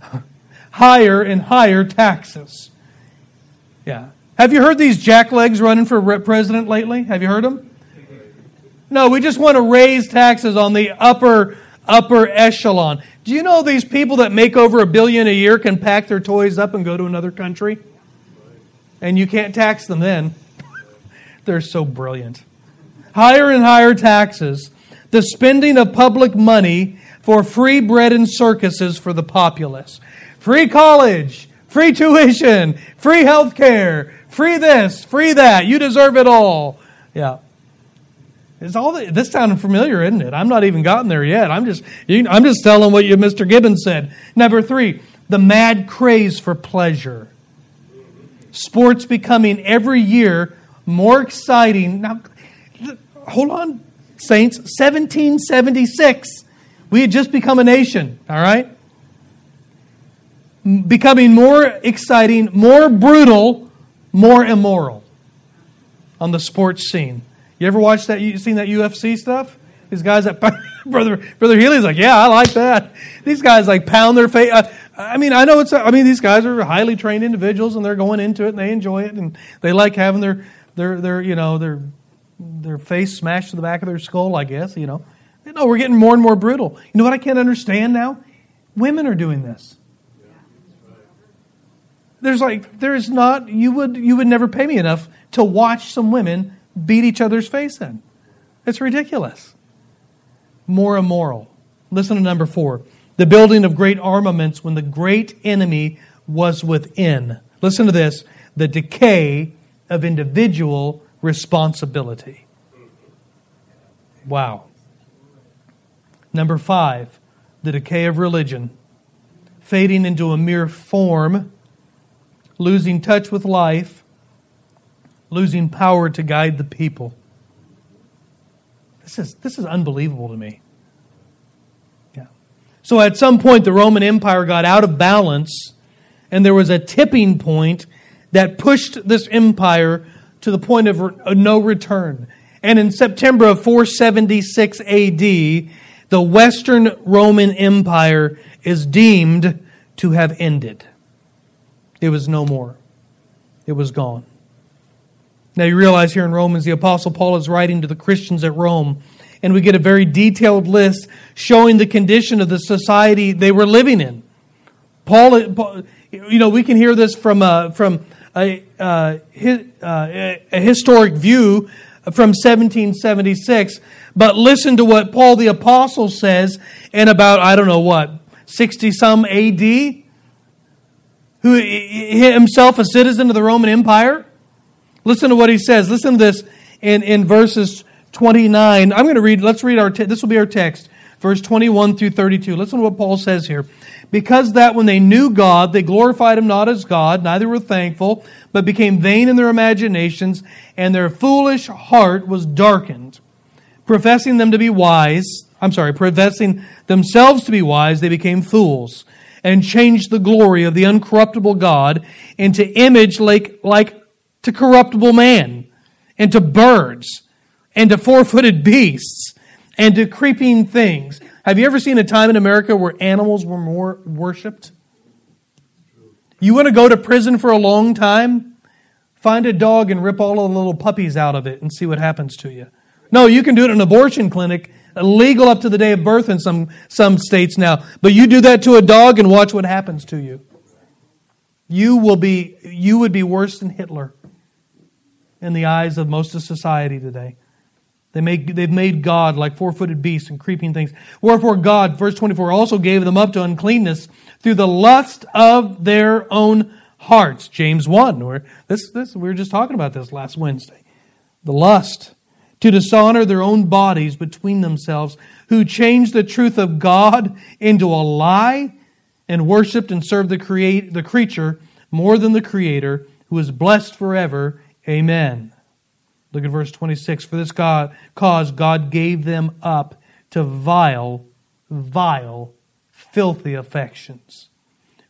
higher 0.71 1.21
and 1.21 1.43
higher 1.43 1.83
taxes. 1.83 2.71
Yeah. 3.85 4.09
Have 4.37 4.51
you 4.51 4.61
heard 4.61 4.77
these 4.77 5.03
jacklegs 5.03 5.61
running 5.61 5.85
for 5.85 6.19
president 6.19 6.67
lately? 6.67 7.03
Have 7.03 7.21
you 7.21 7.27
heard 7.27 7.43
them? 7.43 7.69
No, 8.89 9.09
we 9.09 9.19
just 9.19 9.39
want 9.39 9.55
to 9.55 9.61
raise 9.61 10.07
taxes 10.07 10.55
on 10.55 10.73
the 10.73 10.91
upper 10.91 11.57
upper 11.87 12.27
echelon. 12.27 13.01
Do 13.23 13.31
you 13.31 13.43
know 13.43 13.61
these 13.61 13.85
people 13.85 14.17
that 14.17 14.31
make 14.31 14.55
over 14.55 14.79
a 14.79 14.85
billion 14.85 15.27
a 15.27 15.33
year 15.33 15.57
can 15.57 15.77
pack 15.77 16.07
their 16.07 16.19
toys 16.19 16.57
up 16.57 16.73
and 16.73 16.85
go 16.85 16.97
to 16.97 17.05
another 17.05 17.31
country? 17.31 17.79
And 19.01 19.17
you 19.17 19.27
can't 19.27 19.53
tax 19.53 19.87
them 19.87 19.99
then. 19.99 20.35
They're 21.45 21.61
so 21.61 21.85
brilliant. 21.85 22.43
Higher 23.13 23.49
and 23.49 23.63
higher 23.63 23.93
taxes, 23.93 24.71
the 25.11 25.21
spending 25.21 25.77
of 25.77 25.93
public 25.93 26.35
money 26.35 26.99
for 27.21 27.43
free 27.43 27.79
bread 27.79 28.13
and 28.13 28.29
circuses 28.29 28.97
for 28.97 29.13
the 29.13 29.23
populace. 29.23 29.99
Free 30.39 30.67
college, 30.67 31.49
free 31.67 31.91
tuition, 31.91 32.77
free 32.97 33.23
health 33.23 33.55
care, 33.55 34.13
free 34.29 34.57
this, 34.57 35.03
free 35.03 35.33
that. 35.33 35.65
You 35.65 35.79
deserve 35.79 36.17
it 36.17 36.27
all. 36.27 36.79
Yeah. 37.13 37.39
It's 38.61 38.75
all 38.75 38.93
the, 38.93 39.11
this 39.11 39.31
sounding 39.31 39.57
familiar, 39.57 40.01
isn't 40.03 40.21
it? 40.21 40.33
I'm 40.33 40.47
not 40.47 40.63
even 40.63 40.81
gotten 40.81 41.09
there 41.09 41.23
yet. 41.23 41.51
I'm 41.51 41.65
just 41.65 41.83
I'm 42.09 42.43
just 42.43 42.63
telling 42.63 42.91
what 42.91 43.05
you, 43.05 43.17
Mr. 43.17 43.47
Gibbons 43.47 43.83
said. 43.83 44.13
Number 44.35 44.61
three, 44.61 45.01
the 45.29 45.37
mad 45.37 45.87
craze 45.87 46.39
for 46.39 46.55
pleasure. 46.55 47.27
Sports 48.51 49.05
becoming 49.05 49.59
every 49.65 49.99
year 49.99 50.55
more 50.85 51.21
exciting. 51.21 52.01
Now, 52.01 52.21
hold 53.27 53.51
on, 53.51 53.83
saints. 54.17 54.57
1776, 54.57 56.45
we 56.89 57.01
had 57.01 57.11
just 57.11 57.31
become 57.31 57.59
a 57.59 57.63
nation. 57.63 58.19
All 58.29 58.37
right, 58.37 58.69
becoming 60.87 61.33
more 61.33 61.65
exciting, 61.83 62.49
more 62.53 62.87
brutal, 62.87 63.69
more 64.13 64.45
immoral 64.45 65.03
on 66.21 66.31
the 66.31 66.39
sports 66.39 66.89
scene. 66.89 67.21
You 67.59 67.67
ever 67.67 67.79
watched 67.79 68.07
that? 68.07 68.21
You 68.21 68.37
seen 68.37 68.55
that 68.55 68.67
UFC 68.67 69.17
stuff? 69.17 69.57
These 69.89 70.01
guys 70.01 70.25
that 70.25 70.39
brother 70.85 71.17
brother 71.39 71.59
Healy's 71.59 71.83
like, 71.83 71.97
yeah, 71.97 72.17
I 72.17 72.27
like 72.27 72.53
that. 72.53 72.93
These 73.23 73.41
guys 73.41 73.67
like 73.67 73.85
pound 73.85 74.17
their 74.17 74.27
face. 74.27 74.51
Uh, 74.51 74.73
I 74.97 75.17
mean, 75.17 75.33
I 75.33 75.45
know 75.45 75.59
it's, 75.59 75.73
I 75.73 75.91
mean, 75.91 76.05
these 76.05 76.21
guys 76.21 76.45
are 76.45 76.63
highly 76.63 76.95
trained 76.95 77.23
individuals 77.23 77.75
and 77.75 77.85
they're 77.85 77.95
going 77.95 78.19
into 78.19 78.45
it 78.45 78.49
and 78.49 78.59
they 78.59 78.71
enjoy 78.71 79.03
it 79.03 79.13
and 79.15 79.37
they 79.61 79.73
like 79.73 79.95
having 79.95 80.21
their, 80.21 80.45
their, 80.75 80.99
their, 81.01 81.21
you 81.21 81.35
know, 81.35 81.57
their, 81.57 81.81
their 82.39 82.77
face 82.77 83.17
smashed 83.17 83.51
to 83.51 83.55
the 83.55 83.61
back 83.61 83.81
of 83.81 83.87
their 83.87 83.99
skull, 83.99 84.35
I 84.35 84.43
guess, 84.43 84.75
you 84.75 84.87
know. 84.87 85.05
No, 85.45 85.67
we're 85.67 85.77
getting 85.77 85.95
more 85.95 86.13
and 86.13 86.23
more 86.23 86.35
brutal. 86.35 86.79
You 86.85 86.97
know 86.97 87.03
what 87.03 87.13
I 87.13 87.17
can't 87.19 87.37
understand 87.37 87.93
now? 87.93 88.23
Women 88.75 89.05
are 89.05 89.15
doing 89.15 89.43
this. 89.43 89.77
There's 92.21 92.41
like, 92.41 92.79
there's 92.79 93.09
not, 93.09 93.49
you 93.49 93.71
would, 93.73 93.95
you 93.95 94.15
would 94.15 94.27
never 94.27 94.47
pay 94.47 94.65
me 94.65 94.77
enough 94.77 95.07
to 95.31 95.43
watch 95.43 95.93
some 95.93 96.11
women 96.11 96.57
beat 96.83 97.03
each 97.03 97.21
other's 97.21 97.47
face 97.47 97.79
in. 97.79 98.01
It's 98.65 98.81
ridiculous. 98.81 99.53
More 100.67 100.97
immoral. 100.97 101.51
Listen 101.91 102.17
to 102.17 102.21
number 102.21 102.45
four 102.45 102.81
the 103.17 103.25
building 103.25 103.63
of 103.63 103.75
great 103.75 103.99
armaments 103.99 104.63
when 104.63 104.75
the 104.75 104.81
great 104.81 105.39
enemy 105.43 105.99
was 106.27 106.63
within. 106.63 107.39
Listen 107.61 107.85
to 107.85 107.91
this 107.91 108.23
the 108.55 108.67
decay 108.67 109.53
of 109.89 110.03
individual 110.03 111.03
responsibility. 111.21 112.45
Wow. 114.25 114.65
Number 116.33 116.57
five, 116.57 117.19
the 117.63 117.71
decay 117.71 118.05
of 118.05 118.17
religion, 118.17 118.69
fading 119.59 120.05
into 120.05 120.31
a 120.31 120.37
mere 120.37 120.67
form, 120.67 121.51
losing 122.57 123.01
touch 123.01 123.31
with 123.31 123.45
life, 123.45 124.03
losing 125.35 125.69
power 125.69 126.09
to 126.09 126.23
guide 126.23 126.57
the 126.57 126.63
people. 126.63 127.13
This 129.03 129.19
is, 129.19 129.35
this 129.35 129.59
is 129.59 129.65
unbelievable 129.65 130.29
to 130.29 130.37
me. 130.37 130.61
Yeah. 132.15 132.27
So 132.81 133.01
at 133.01 133.17
some 133.17 133.37
point, 133.37 133.65
the 133.65 133.73
Roman 133.73 134.01
Empire 134.01 134.45
got 134.45 134.65
out 134.65 134.83
of 134.83 134.97
balance, 134.97 135.73
and 136.31 136.43
there 136.43 136.55
was 136.55 136.71
a 136.71 136.79
tipping 136.79 137.37
point 137.37 137.85
that 138.31 138.57
pushed 138.57 139.07
this 139.07 139.27
empire 139.27 140.07
to 140.41 140.51
the 140.51 140.57
point 140.57 140.87
of 140.87 141.01
uh, 141.01 141.33
no 141.33 141.59
return. 141.59 142.27
And 142.63 142.79
in 142.79 142.91
September 142.91 143.45
of 143.45 143.61
476 143.61 144.79
AD, 144.81 145.19
the 146.09 146.21
Western 146.21 146.95
Roman 147.03 147.51
Empire 147.51 148.39
is 148.63 148.85
deemed 148.85 149.63
to 149.97 150.11
have 150.11 150.35
ended. 150.39 150.85
It 151.99 152.09
was 152.09 152.27
no 152.27 152.45
more, 152.45 152.77
it 153.65 153.73
was 153.73 153.91
gone. 153.91 154.25
Now 155.55 155.63
you 155.63 155.77
realize 155.77 156.13
here 156.13 156.25
in 156.25 156.31
Romans, 156.31 156.65
the 156.65 156.71
Apostle 156.71 157.11
Paul 157.11 157.37
is 157.37 157.47
writing 157.47 157.81
to 157.81 157.87
the 157.87 157.95
Christians 157.95 158.43
at 158.43 158.53
Rome 158.55 159.01
and 159.41 159.53
we 159.53 159.61
get 159.61 159.75
a 159.75 159.79
very 159.79 160.05
detailed 160.05 160.67
list 160.67 161.07
showing 161.33 161.77
the 161.77 161.85
condition 161.85 162.41
of 162.41 162.49
the 162.49 162.57
society 162.57 163.31
they 163.31 163.51
were 163.51 163.65
living 163.65 164.01
in. 164.01 164.23
Paul, 165.05 165.39
you 166.11 166.39
know, 166.39 166.49
we 166.49 166.63
can 166.63 166.77
hear 166.77 166.95
this 166.95 167.15
from 167.15 167.41
a, 167.41 167.71
from 167.75 168.05
a, 168.35 168.63
uh, 168.79 169.17
a 169.31 170.39
historic 170.51 171.13
view 171.13 171.69
from 172.05 172.29
1776, 172.29 173.79
but 174.15 174.35
listen 174.35 174.77
to 174.77 174.85
what 174.85 175.11
Paul 175.11 175.35
the 175.35 175.47
Apostle 175.47 176.09
says 176.09 176.59
in 176.91 177.07
about, 177.07 177.39
I 177.39 177.55
don't 177.55 177.67
know 177.67 177.79
what, 177.79 178.11
60 178.47 178.91
some 178.91 179.25
AD, 179.25 179.59
who 181.41 181.53
himself 181.53 182.79
a 182.79 182.85
citizen 182.85 183.29
of 183.29 183.35
the 183.35 183.43
Roman 183.43 183.69
Empire. 183.69 184.25
Listen 185.05 185.29
to 185.29 185.35
what 185.35 185.49
he 185.49 185.57
says. 185.57 185.89
Listen 185.89 186.13
to 186.13 186.17
this 186.17 186.43
in, 186.81 187.03
in 187.03 187.25
verses 187.25 187.83
29. 188.11 188.91
I'm 188.91 189.03
going 189.03 189.15
to 189.15 189.21
read, 189.21 189.41
let's 189.41 189.63
read 189.63 189.77
our, 189.77 189.91
this 189.91 190.21
will 190.21 190.29
be 190.29 190.37
our 190.37 190.47
text, 190.47 190.89
verse 191.19 191.39
21 191.41 191.95
through 191.95 192.09
32. 192.09 192.55
Listen 192.55 192.79
to 192.79 192.83
what 192.83 192.97
Paul 192.97 193.17
says 193.17 193.45
here. 193.45 193.65
Because 194.09 194.53
that 194.53 194.73
when 194.73 194.87
they 194.87 194.99
knew 194.99 195.29
God, 195.29 195.73
they 195.73 195.83
glorified 195.83 196.37
him 196.37 196.47
not 196.47 196.69
as 196.69 196.85
God, 196.85 197.23
neither 197.23 197.47
were 197.47 197.59
thankful, 197.59 198.25
but 198.51 198.65
became 198.65 198.99
vain 198.99 199.29
in 199.29 199.35
their 199.35 199.49
imaginations, 199.49 200.43
and 200.75 200.93
their 200.93 201.09
foolish 201.09 201.67
heart 201.67 202.27
was 202.27 202.45
darkened. 202.45 203.19
Professing 203.85 204.37
them 204.37 204.51
to 204.51 204.57
be 204.57 204.69
wise, 204.69 205.43
I'm 205.61 205.71
sorry, 205.71 205.93
professing 205.93 206.63
themselves 206.87 207.43
to 207.43 207.51
be 207.51 207.61
wise, 207.61 208.01
they 208.01 208.09
became 208.09 208.41
fools, 208.41 209.05
and 209.43 209.63
changed 209.63 210.09
the 210.09 210.19
glory 210.19 210.63
of 210.63 210.73
the 210.73 210.83
uncorruptible 210.83 211.59
God 211.59 212.05
into 212.37 212.67
image 212.79 213.19
like, 213.19 213.59
like 213.63 214.04
to 214.45 214.51
corruptible 214.51 215.13
man, 215.13 215.67
and 216.17 216.31
to 216.31 216.39
birds 216.39 217.23
and 217.75 217.89
to 217.89 217.97
four 217.97 218.23
footed 218.23 218.63
beasts 218.63 219.33
and 219.77 219.95
to 219.95 220.07
creeping 220.07 220.65
things. 220.65 221.19
Have 221.43 221.59
you 221.59 221.65
ever 221.65 221.79
seen 221.79 221.97
a 221.97 222.03
time 222.03 222.29
in 222.29 222.35
America 222.35 222.75
where 222.75 222.95
animals 222.99 223.45
were 223.45 223.57
more 223.57 223.99
worshiped? 224.05 224.71
You 226.39 226.53
want 226.53 226.67
to 226.67 226.71
go 226.71 226.87
to 226.87 226.97
prison 226.97 227.37
for 227.37 227.51
a 227.51 227.57
long 227.57 227.93
time? 227.93 228.57
Find 229.15 229.45
a 229.45 229.53
dog 229.53 229.91
and 229.91 230.03
rip 230.03 230.19
all 230.19 230.45
of 230.45 230.51
the 230.51 230.57
little 230.57 230.75
puppies 230.75 231.17
out 231.17 231.35
of 231.35 231.47
it 231.47 231.61
and 231.61 231.73
see 231.73 231.85
what 231.85 231.97
happens 231.97 232.37
to 232.37 232.51
you. 232.51 232.67
No, 233.11 233.25
you 233.25 233.43
can 233.43 233.55
do 233.55 233.63
it 233.63 233.65
in 233.65 233.71
an 233.71 233.81
abortion 233.81 234.29
clinic, 234.29 234.71
legal 234.95 235.49
up 235.49 235.61
to 235.61 235.69
the 235.69 235.77
day 235.77 235.91
of 235.91 236.03
birth 236.03 236.29
in 236.29 236.39
some, 236.39 236.69
some 236.87 237.17
states 237.17 237.57
now. 237.57 237.83
But 238.01 238.13
you 238.13 238.27
do 238.27 238.41
that 238.41 238.61
to 238.63 238.75
a 238.75 238.81
dog 238.81 239.19
and 239.19 239.29
watch 239.29 239.53
what 239.53 239.65
happens 239.65 240.05
to 240.05 240.17
you. 240.17 240.45
You 241.67 241.97
will 241.97 242.15
be 242.15 242.57
you 242.63 242.99
would 242.99 243.11
be 243.11 243.23
worse 243.23 243.57
than 243.57 243.71
Hitler 243.71 244.13
in 245.45 245.53
the 245.53 245.65
eyes 245.65 245.97
of 245.97 246.09
most 246.09 246.35
of 246.35 246.41
society 246.41 246.99
today. 246.99 247.35
They 248.11 248.21
make, 248.21 248.55
they've 248.55 248.71
made 248.71 249.01
God 249.01 249.35
like 249.35 249.57
four 249.57 249.71
footed 249.71 250.01
beasts 250.01 250.29
and 250.29 250.39
creeping 250.39 250.73
things. 250.73 250.93
Wherefore 251.21 251.57
God, 251.57 251.97
verse 251.97 252.15
24, 252.15 252.51
also 252.51 252.77
gave 252.77 253.03
them 253.03 253.17
up 253.17 253.33
to 253.33 253.43
uncleanness 253.43 254.07
through 254.39 254.55
the 254.55 254.67
lust 254.67 255.25
of 255.33 255.83
their 255.83 256.31
own 256.33 256.73
hearts. 256.97 257.47
James 257.47 257.87
1, 257.87 258.25
where 258.25 258.45
this, 258.67 258.89
this, 258.91 259.15
we 259.15 259.27
were 259.27 259.33
just 259.33 259.51
talking 259.51 259.75
about 259.75 259.93
this 259.93 260.11
last 260.11 260.37
Wednesday. 260.37 260.83
The 261.43 261.53
lust 261.53 262.15
to 262.61 262.71
dishonor 262.71 263.25
their 263.25 263.41
own 263.41 263.65
bodies 263.65 264.15
between 264.15 264.61
themselves, 264.61 265.17
who 265.49 265.65
changed 265.65 266.13
the 266.13 266.23
truth 266.23 266.57
of 266.57 266.79
God 266.79 267.37
into 267.59 267.87
a 267.87 268.01
lie 268.01 268.73
and 269.27 269.47
worshiped 269.47 269.91
and 269.91 270.05
served 270.05 270.29
the, 270.29 270.37
create, 270.37 270.93
the 270.93 271.03
creature 271.03 271.59
more 271.91 272.17
than 272.17 272.33
the 272.33 272.41
Creator, 272.41 273.07
who 273.29 273.39
is 273.39 273.51
blessed 273.51 273.95
forever. 273.95 274.61
Amen. 274.87 275.51
Look 276.31 276.43
at 276.43 276.51
verse 276.51 276.71
26. 276.71 277.25
For 277.25 277.37
this 277.37 277.51
God, 277.51 277.95
cause 278.13 278.51
God 278.51 278.91
gave 278.91 279.25
them 279.25 279.55
up 279.61 280.01
to 280.31 280.43
vile, 280.43 281.25
vile, 281.69 282.53
filthy 282.91 283.53
affections. 283.53 284.49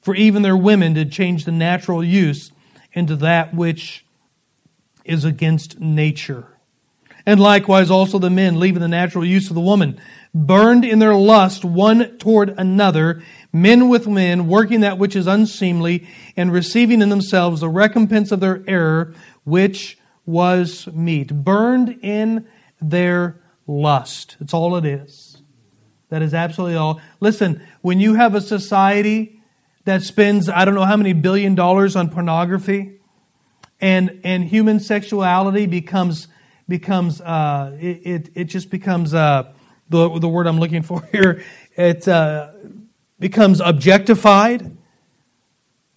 For 0.02 0.16
even 0.16 0.44
their 0.44 0.56
women 0.56 0.94
did 0.94 1.12
change 1.12 1.46
the 1.46 1.52
natural 1.52 2.04
use 2.04 2.52
into 2.94 3.16
that 3.18 3.54
which 3.56 4.06
is 5.04 5.26
against 5.26 5.80
nature. 5.80 6.48
And 7.26 7.40
likewise 7.40 7.90
also 7.90 8.20
the 8.20 8.30
men, 8.30 8.60
leaving 8.60 8.82
the 8.82 8.88
natural 8.88 9.26
use 9.26 9.50
of 9.50 9.56
the 9.56 9.62
woman, 9.62 10.00
burned 10.34 10.86
in 10.86 11.00
their 11.00 11.16
lust 11.16 11.66
one 11.66 12.20
toward 12.20 12.54
another, 12.58 13.24
men 13.52 13.90
with 13.90 14.08
men, 14.08 14.48
working 14.48 14.82
that 14.82 15.00
which 15.00 15.16
is 15.16 15.26
unseemly, 15.26 16.08
and 16.38 16.52
receiving 16.52 17.02
in 17.02 17.10
themselves 17.10 17.62
the 17.62 17.70
recompense 17.70 18.32
of 18.32 18.42
their 18.42 18.64
error, 18.68 19.16
which 19.46 19.98
was 20.26 20.88
meet, 20.88 21.34
burned 21.34 21.98
in 22.02 22.46
their 22.82 23.42
lust. 23.68 24.36
It's 24.42 24.54
all 24.54 24.76
it 24.76 24.86
is. 24.86 25.42
That 26.10 26.22
is 26.22 26.34
absolutely 26.34 26.76
all. 26.76 27.00
Listen, 27.20 27.66
when 27.82 28.00
you 28.00 28.16
have 28.16 28.36
a 28.36 28.42
society 28.42 29.42
that 29.86 30.02
spends, 30.02 30.50
I 30.50 30.66
don't 30.66 30.76
know 30.76 30.86
how 30.86 30.98
many 30.98 31.14
billion 31.14 31.56
dollars 31.56 31.96
on 31.96 32.10
pornography, 32.10 33.00
and, 33.80 34.22
and 34.24 34.44
human 34.44 34.80
sexuality 34.80 35.66
becomes, 35.66 36.28
becomes 36.68 37.22
uh, 37.22 37.78
it, 37.80 38.02
it, 38.06 38.30
it, 38.36 38.44
just 38.46 38.70
becomes, 38.70 39.14
uh, 39.14 39.52
the, 39.90 40.20
the 40.20 40.30
word 40.30 40.48
I'm 40.48 40.60
looking 40.60 40.82
for 40.82 41.02
here, 41.12 41.44
it 41.76 42.08
uh, 42.08 42.52
becomes 43.20 43.62
objectified. 43.62 44.76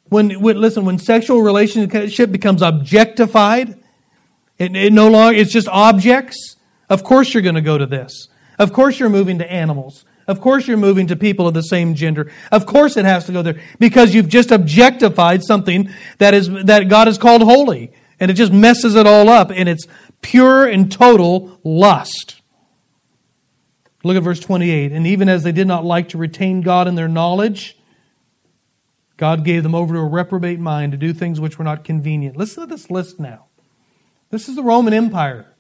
When, 0.09 0.41
when, 0.41 0.61
listen, 0.61 0.85
when 0.85 0.99
sexual 0.99 1.43
relationship 1.43 2.33
becomes 2.33 2.63
objectified, 2.63 3.79
it, 4.59 4.75
it 4.75 4.93
no 4.93 5.09
longer, 5.11 5.39
it's 5.39 5.53
just 5.53 5.69
objects. 5.69 6.57
Of 6.89 7.05
course 7.05 7.35
you're 7.35 7.43
going 7.43 7.55
to 7.55 7.61
go 7.61 7.79
to 7.79 7.87
this. 7.87 8.29
Of 8.59 8.73
course 8.73 8.99
you're 8.99 9.11
moving 9.11 9.39
to 9.39 9.51
animals. 9.51 10.05
Of 10.27 10.41
course 10.41 10.67
you're 10.67 10.77
moving 10.77 11.07
to 11.07 11.17
people 11.17 11.47
of 11.47 11.55
the 11.55 11.63
same 11.63 11.95
gender. 11.95 12.31
Of 12.53 12.67
course 12.67 12.97
it 12.97 13.05
has 13.05 13.25
to 13.27 13.33
go 13.33 13.43
there 13.43 13.61
because 13.79 14.15
you've 14.15 14.29
just 14.29 14.51
objectified 14.51 15.43
something 15.43 15.91
that 16.19 16.35
is, 16.35 16.51
that 16.65 16.89
God 16.89 17.07
has 17.07 17.17
called 17.17 17.43
holy. 17.43 17.93
And 18.21 18.31
it 18.31 18.35
just 18.35 18.53
messes 18.53 18.95
it 18.95 19.07
all 19.07 19.29
up 19.29 19.51
and 19.51 19.69
it's 19.69 19.87
pure 20.21 20.67
and 20.67 20.91
total 20.91 21.59
lust. 21.65 22.43
Look 24.05 24.17
at 24.17 24.23
verse 24.23 24.41
28. 24.41 24.93
And 24.93 25.07
even 25.07 25.29
as 25.29 25.45
they 25.45 25.53
did 25.53 25.67
not 25.67 25.85
like 25.85 26.11
to 26.11 26.19
retain 26.19 26.61
God 26.61 26.89
in 26.89 26.95
their 26.95 27.09
knowledge, 27.09 27.78
God 29.19 29.45
gave 29.45 29.65
them 29.65 29.75
over 29.75 29.95
to 29.95 30.01
a 30.01 30.07
reprobate 30.07 30.61
mind 30.61 30.93
to 30.93 30.99
do 30.99 31.13
things 31.13 31.41
which 31.41 31.59
were 31.59 31.65
not 31.65 31.85
convenient. 31.85 32.37
Listen 32.37 32.63
to 32.63 32.75
this 32.75 32.91
list 32.91 33.21
now. 33.21 33.47
This 34.31 34.49
is 34.49 34.57
the 34.57 34.63
Roman 34.63 34.95
Empire. 34.95 35.55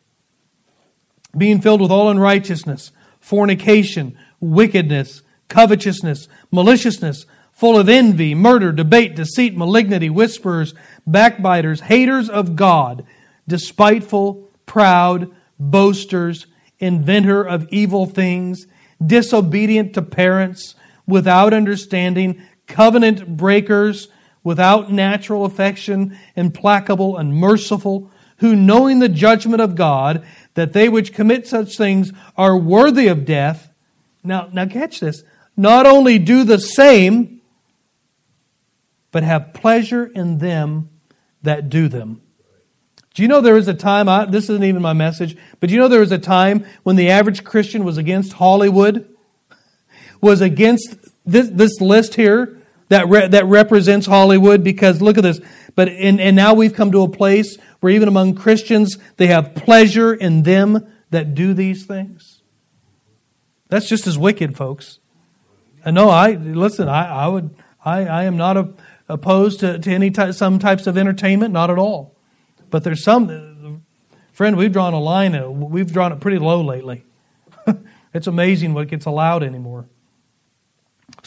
Being 1.37 1.61
filled 1.61 1.81
with 1.81 1.91
all 1.91 2.09
unrighteousness, 2.09 2.93
fornication, 3.21 4.17
wickedness, 4.41 5.23
covetousness, 5.49 6.29
maliciousness, 6.53 7.27
full 7.53 7.77
of 7.77 7.88
envy, 7.88 8.35
murder, 8.35 8.71
debate, 8.71 9.17
deceit, 9.17 9.57
malignity, 9.57 10.09
whisperers, 10.09 10.73
backbiters, 11.05 11.81
haters 11.81 12.31
of 12.31 12.55
God, 12.55 13.05
despiteful, 13.49 14.49
proud, 14.67 15.35
boasters, 15.59 16.47
inventor 16.79 17.43
of 17.43 17.67
evil 17.71 18.07
things, 18.07 18.69
disobedient 19.05 19.95
to 19.95 20.03
parents, 20.03 20.77
without 21.07 21.53
understanding, 21.53 22.41
covenant 22.69 23.37
breakers, 23.37 24.09
without 24.45 24.91
natural 24.91 25.45
affection, 25.45 26.17
implacable, 26.37 27.17
and 27.17 27.35
merciful, 27.35 28.11
who 28.39 28.55
knowing 28.55 28.99
the 28.99 29.09
judgment 29.09 29.61
of 29.61 29.75
God, 29.75 30.25
that 30.55 30.73
they 30.73 30.89
which 30.89 31.13
commit 31.13 31.47
such 31.47 31.77
things 31.77 32.13
are 32.37 32.57
worthy 32.57 33.09
of 33.09 33.25
death. 33.25 33.71
Now, 34.23 34.49
now 34.53 34.67
catch 34.67 35.01
this. 35.01 35.23
Not 35.57 35.87
only 35.87 36.19
do 36.19 36.45
the 36.45 36.59
same, 36.59 37.41
but 39.11 39.23
have 39.23 39.53
pleasure 39.55 40.07
in 40.07 40.39
them 40.39 40.91
that 41.43 41.69
do 41.69 41.89
them. 41.89 42.23
Do 43.15 43.23
you 43.23 43.29
know 43.29 43.41
there 43.41 43.55
was 43.55 43.67
a 43.67 43.75
time, 43.75 44.09
I, 44.09 44.27
this 44.27 44.45
isn't 44.45 44.65
even 44.65 44.81
my 44.81 44.93
message, 44.93 45.37
but 45.59 45.69
do 45.69 45.75
you 45.75 45.81
know 45.81 45.89
there 45.89 46.01
was 46.01 46.13
a 46.13 46.19
time 46.19 46.65
when 46.85 46.95
the 46.95 47.11
average 47.11 47.43
Christian 47.43 47.85
was 47.85 47.99
against 47.99 48.35
Hollywood? 48.35 49.09
Was 50.21 50.41
against 50.41 50.97
this, 51.27 51.49
this 51.49 51.81
list 51.81 52.15
here 52.15 52.58
that, 52.88 53.09
re, 53.09 53.28
that 53.28 53.45
represents 53.47 54.07
Hollywood 54.07 54.64
because 54.64 55.00
look 55.02 55.18
at 55.18 55.23
this. 55.23 55.40
But, 55.75 55.88
and, 55.88 56.21
and 56.21 56.35
now 56.35 56.54
we've 56.54 56.75
come 56.75 56.90
to 56.92 57.02
a 57.02 57.09
place 57.09 57.59
where 57.80 57.92
even 57.92 58.09
among 58.09 58.35
Christians, 58.35 58.99
they 59.16 59.28
have 59.28 59.54
pleasure 59.54 60.12
in 60.14 60.42
them 60.42 60.87
that 61.11 61.35
do 61.35 61.54
these 61.54 61.87
things. 61.87 62.42
That's 63.68 63.88
just 63.88 64.07
as 64.07 64.18
wicked, 64.18 64.57
folks. 64.57 64.99
I 65.85 65.90
know 65.90 66.09
I, 66.09 66.33
listen, 66.33 66.88
I, 66.88 67.25
I 67.25 67.28
would, 67.28 67.54
I, 67.85 68.04
I 68.04 68.25
am 68.25 68.37
not 68.37 68.57
a, 68.57 68.71
opposed 69.09 69.61
to, 69.61 69.78
to 69.78 69.90
any 69.90 70.11
ty- 70.11 70.33
some 70.33 70.59
types 70.59 70.87
of 70.87 70.97
entertainment, 70.99 71.52
not 71.52 71.71
at 71.71 71.78
all. 71.78 72.16
But 72.71 72.85
there's 72.85 73.02
some, 73.02 73.85
friend, 74.33 74.57
we've 74.57 74.73
drawn 74.73 74.95
a 74.95 75.00
line, 75.00 75.35
uh, 75.35 75.49
we've 75.49 75.92
drawn 75.92 76.12
it 76.12 76.21
pretty 76.21 76.38
low 76.38 76.62
lately. 76.62 77.04
it's 78.14 78.26
amazing 78.26 78.75
what 78.75 78.88
gets 78.88 79.07
allowed 79.07 79.42
anymore. 79.42 79.88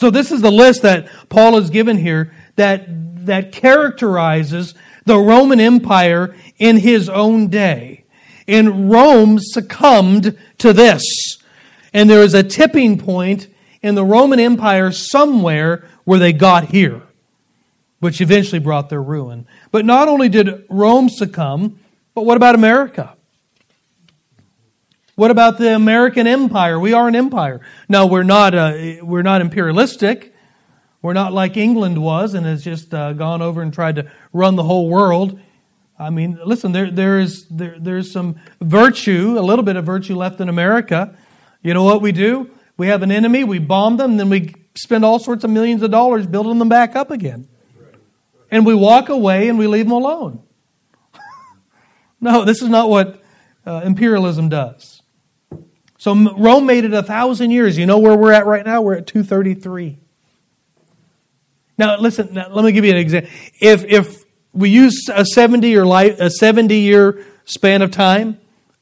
So 0.02 0.10
this 0.10 0.32
is 0.32 0.42
the 0.42 0.52
list 0.52 0.82
that 0.82 1.08
Paul 1.30 1.58
has 1.58 1.70
given 1.70 1.96
here 1.96 2.34
that, 2.56 2.88
that 3.28 3.52
characterizes 3.52 4.74
the 5.06 5.20
Roman 5.20 5.60
Empire 5.60 6.36
in 6.58 6.78
his 6.78 7.08
own 7.08 7.50
day. 7.50 8.06
And 8.48 8.90
Rome 8.90 9.38
succumbed 9.38 10.40
to 10.58 10.74
this. 10.74 11.04
And 11.94 12.10
there 12.10 12.24
is 12.24 12.34
a 12.34 12.42
tipping 12.42 12.98
point 12.98 13.48
in 13.84 13.94
the 13.94 14.04
Roman 14.04 14.40
Empire 14.40 14.92
somewhere 14.92 15.88
where 16.06 16.18
they 16.18 16.34
got 16.34 16.70
here 16.70 17.04
which 18.00 18.20
eventually 18.20 18.58
brought 18.58 18.90
their 18.90 19.04
ruin. 19.04 19.46
But 19.72 19.86
not 19.86 20.08
only 20.08 20.28
did 20.28 20.66
Rome 20.72 21.08
succumb, 21.10 21.80
but 22.16 22.24
what 22.24 22.36
about 22.36 22.56
America? 22.56 23.16
What 25.16 25.32
about 25.32 25.58
the 25.58 25.76
American 25.76 26.28
empire? 26.28 26.80
We 26.80 26.94
are 26.94 27.08
an 27.08 27.16
empire. 27.16 27.62
No, 27.90 28.06
we're 28.06 28.24
not, 28.24 28.56
uh, 28.56 28.74
we're 29.02 29.22
not 29.22 29.42
imperialistic. 29.42 30.34
We're 31.02 31.14
not 31.14 31.34
like 31.34 31.58
England 31.58 32.02
was 32.02 32.34
and 32.34 32.46
has 32.46 32.64
just 32.64 32.94
uh, 32.94 33.14
gone 33.14 33.42
over 33.42 33.62
and 33.62 33.74
tried 33.74 33.96
to 33.96 34.12
run 34.34 34.56
the 34.56 34.64
whole 34.64 34.90
world. 34.90 35.40
I 36.00 36.10
mean, 36.10 36.40
listen, 36.46 36.72
there, 36.72 36.90
there 36.90 37.20
is, 37.20 37.46
there, 37.50 37.76
there's 37.80 38.12
some 38.12 38.40
virtue, 38.62 39.36
a 39.38 39.42
little 39.42 39.64
bit 39.64 39.76
of 39.76 39.86
virtue 39.86 40.16
left 40.16 40.40
in 40.40 40.50
America. 40.50 41.16
You 41.62 41.74
know 41.74 41.84
what 41.84 42.02
we 42.02 42.12
do? 42.12 42.50
We 42.78 42.88
have 42.88 43.04
an 43.04 43.12
enemy, 43.12 43.44
we 43.44 43.60
bomb 43.60 43.98
them, 43.98 44.18
then 44.18 44.30
we 44.30 44.56
spend 44.76 45.06
all 45.06 45.20
sorts 45.20 45.44
of 45.44 45.50
millions 45.50 45.84
of 45.84 45.92
dollars 45.92 46.26
building 46.26 46.58
them 46.58 46.70
back 46.70 46.96
up 46.96 47.12
again 47.12 47.48
and 48.52 48.66
we 48.66 48.76
walk 48.76 49.10
away 49.10 49.48
and 49.48 49.58
we 49.58 49.66
leave 49.66 49.86
them 49.86 49.94
alone. 49.94 50.44
no, 52.22 52.44
this 52.44 52.62
is 52.62 52.68
not 52.68 52.90
what 52.90 53.24
uh, 53.66 53.82
imperialism 53.86 54.50
does. 54.50 55.01
So 56.02 56.16
Rome 56.16 56.66
made 56.66 56.84
it 56.84 56.96
a 56.96 57.04
thousand 57.04 57.52
years. 57.52 57.78
You 57.78 57.86
know 57.86 58.00
where 58.00 58.18
we're 58.18 58.32
at 58.32 58.48
right 58.48 58.66
now? 58.66 58.82
We're 58.82 58.96
at 58.96 59.06
233. 59.06 60.00
Now, 61.78 62.00
listen, 62.00 62.34
now, 62.34 62.50
let 62.50 62.66
me 62.66 62.72
give 62.72 62.84
you 62.86 62.90
an 62.90 62.98
example. 62.98 63.30
If, 63.60 63.86
if 63.86 64.24
we 64.52 64.72
use 64.72 65.08
a 65.14 65.24
70 65.24 65.70
year 65.70 65.86
life, 65.86 66.20
a 66.20 66.32
70 66.32 66.76
year 66.76 67.24
span 67.46 67.84
of 67.84 67.92
time 67.92 68.40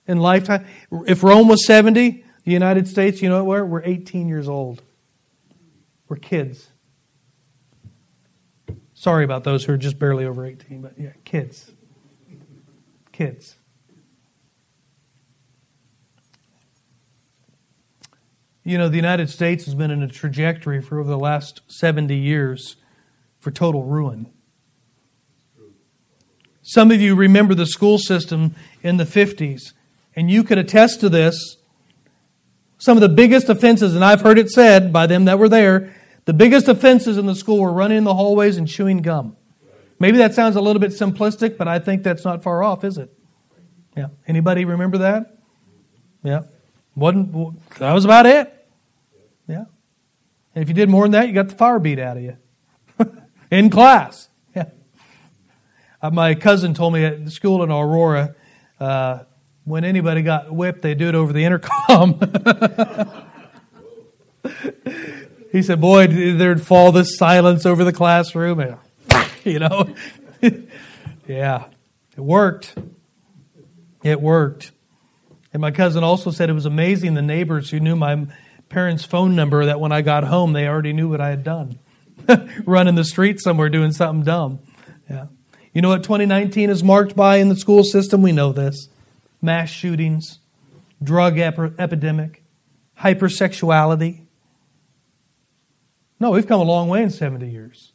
in 0.08 0.20
lifetime, 0.20 0.66
if 1.08 1.22
Rome 1.22 1.50
was 1.50 1.66
70, 1.66 2.24
the 2.46 2.52
United 2.54 2.88
States, 2.88 3.22
you 3.22 3.28
know 3.28 3.44
what 3.44 3.48
we're? 3.48 3.66
We're 3.66 3.84
18 3.84 4.30
years 4.30 4.48
old. 4.48 4.82
We're 6.08 6.16
kids. 6.16 6.70
Sorry 8.94 9.26
about 9.26 9.44
those 9.44 9.66
who 9.66 9.74
are 9.74 9.78
just 9.78 10.00
barely 10.00 10.24
over 10.24 10.46
18, 10.46 10.82
but 10.82 10.94
yeah, 10.98 11.12
kids. 11.26 11.70
Kids. 13.12 13.59
You 18.64 18.78
know, 18.78 18.90
the 18.90 18.98
United 18.98 19.30
States 19.30 19.66
has 19.66 19.76
been 19.76 19.92
in 19.92 20.04
a 20.04 20.08
trajectory 20.08 20.82
for 20.82 21.00
over 21.00 21.10
the 21.10 21.18
last 21.18 21.62
70 21.68 22.16
years 22.16 22.76
for 23.40 23.52
total 23.52 23.84
ruin. 23.84 24.32
Some 26.62 26.92
of 26.92 27.02
you 27.02 27.16
remember 27.16 27.56
the 27.56 27.66
school 27.66 27.98
system 27.98 28.54
in 28.84 28.98
the 28.98 29.06
50s, 29.06 29.74
and 30.16 30.30
you 30.30 30.44
could 30.44 30.58
attest 30.58 31.00
to 31.00 31.10
this. 31.10 31.58
Some 32.78 32.98
of 32.98 33.02
the 33.02 33.10
biggest 33.10 33.50
offenses, 33.50 33.96
and 33.96 34.06
I've 34.06 34.22
heard 34.22 34.38
it 34.38 34.50
said 34.50 34.94
by 34.94 35.08
them 35.08 35.26
that 35.26 35.40
were 35.40 35.50
there, 35.50 35.96
the 36.26 36.34
biggest 36.34 36.68
offenses 36.68 37.18
in 37.18 37.26
the 37.26 37.34
school 37.34 37.60
were 37.60 37.74
running 37.74 37.98
in 37.98 38.04
the 38.04 38.14
hallways 38.14 38.58
and 38.58 38.68
chewing 38.68 39.02
gum. 39.02 39.36
Maybe 40.00 40.18
that 40.20 40.34
sounds 40.34 40.56
a 40.56 40.62
little 40.62 40.80
bit 40.80 40.92
simplistic, 40.92 41.58
but 41.58 41.68
I 41.68 41.80
think 41.80 42.04
that's 42.04 42.24
not 42.24 42.44
far 42.44 42.62
off, 42.64 42.84
is 42.84 42.98
it? 42.98 43.12
Yeah. 43.98 44.10
Anybody 44.28 44.64
remember 44.64 45.00
that? 45.00 45.40
Yeah. 46.24 46.42
Wasn't 47.00 47.78
that 47.80 47.94
was 47.94 48.06
about 48.06 48.26
it? 48.26 48.54
Yeah. 49.48 49.66
And 50.56 50.62
if 50.62 50.68
you 50.68 50.76
did 50.76 50.90
more 50.90 51.06
than 51.06 51.12
that, 51.12 51.28
you 51.28 51.34
got 51.34 51.50
the 51.50 51.56
fire 51.56 51.80
beat 51.80 52.00
out 52.00 52.18
of 52.18 52.24
you 52.24 52.38
in 53.52 53.70
class. 53.70 54.30
Yeah. 54.56 54.66
Uh, 56.02 56.12
my 56.12 56.36
cousin 56.36 56.74
told 56.74 56.94
me 56.94 57.06
at 57.06 57.32
school 57.32 57.64
in 57.64 57.72
Aurora, 57.72 58.36
uh, 58.80 59.20
when 59.64 59.84
anybody 59.84 60.22
got 60.22 60.52
whipped, 60.52 60.82
they 60.82 60.96
do 60.96 61.08
it 61.08 61.16
over 61.16 61.34
the 61.34 61.46
intercom. 61.46 62.20
He 65.52 65.64
said, 65.64 65.82
Boy, 65.82 66.08
there'd 66.08 66.66
fall 66.66 66.92
this 66.92 67.18
silence 67.18 67.66
over 67.66 67.84
the 67.84 67.94
classroom. 67.94 68.60
And, 68.60 68.78
you 69.44 69.60
know? 69.60 69.96
yeah, 71.28 71.66
it 72.16 72.22
worked. 72.22 72.78
It 74.04 74.22
worked. 74.22 74.72
And 75.52 75.62
my 75.62 75.72
cousin 75.72 76.04
also 76.04 76.32
said 76.32 76.50
it 76.50 76.54
was 76.54 76.66
amazing 76.66 77.16
the 77.16 77.22
neighbors 77.22 77.72
who 77.72 77.80
knew 77.80 77.96
my 77.96 78.28
parents' 78.70 79.04
phone 79.04 79.36
number 79.36 79.66
that 79.66 79.80
when 79.80 79.92
I 79.92 80.02
got 80.02 80.24
home, 80.24 80.54
they 80.54 80.68
already 80.68 80.94
knew 80.94 81.10
what 81.10 81.22
I 81.22 81.30
had 81.30 81.44
done. 81.44 81.80
Running 82.66 82.96
the 82.96 83.04
street 83.04 83.40
somewhere 83.40 83.70
doing 83.70 83.92
something 83.92 84.24
dumb. 84.24 84.60
Yeah. 85.10 85.28
You 85.74 85.82
know 85.82 85.90
what 85.90 86.04
2019 86.04 86.70
is 86.70 86.84
marked 86.84 87.16
by 87.16 87.38
in 87.38 87.50
the 87.50 87.56
school 87.56 87.84
system? 87.84 88.22
We 88.22 88.32
know 88.32 88.52
this 88.52 88.90
mass 89.42 89.70
shootings, 89.70 90.40
drug 91.02 91.40
ep- 91.40 91.80
epidemic, 91.80 92.44
hypersexuality, 93.00 94.28
no, 96.20 96.32
we've 96.32 96.48
come 96.48 96.60
a 96.60 96.66
long 96.66 96.90
way 96.90 97.02
in 97.02 97.10
70 97.10 97.50
years. 97.50 97.94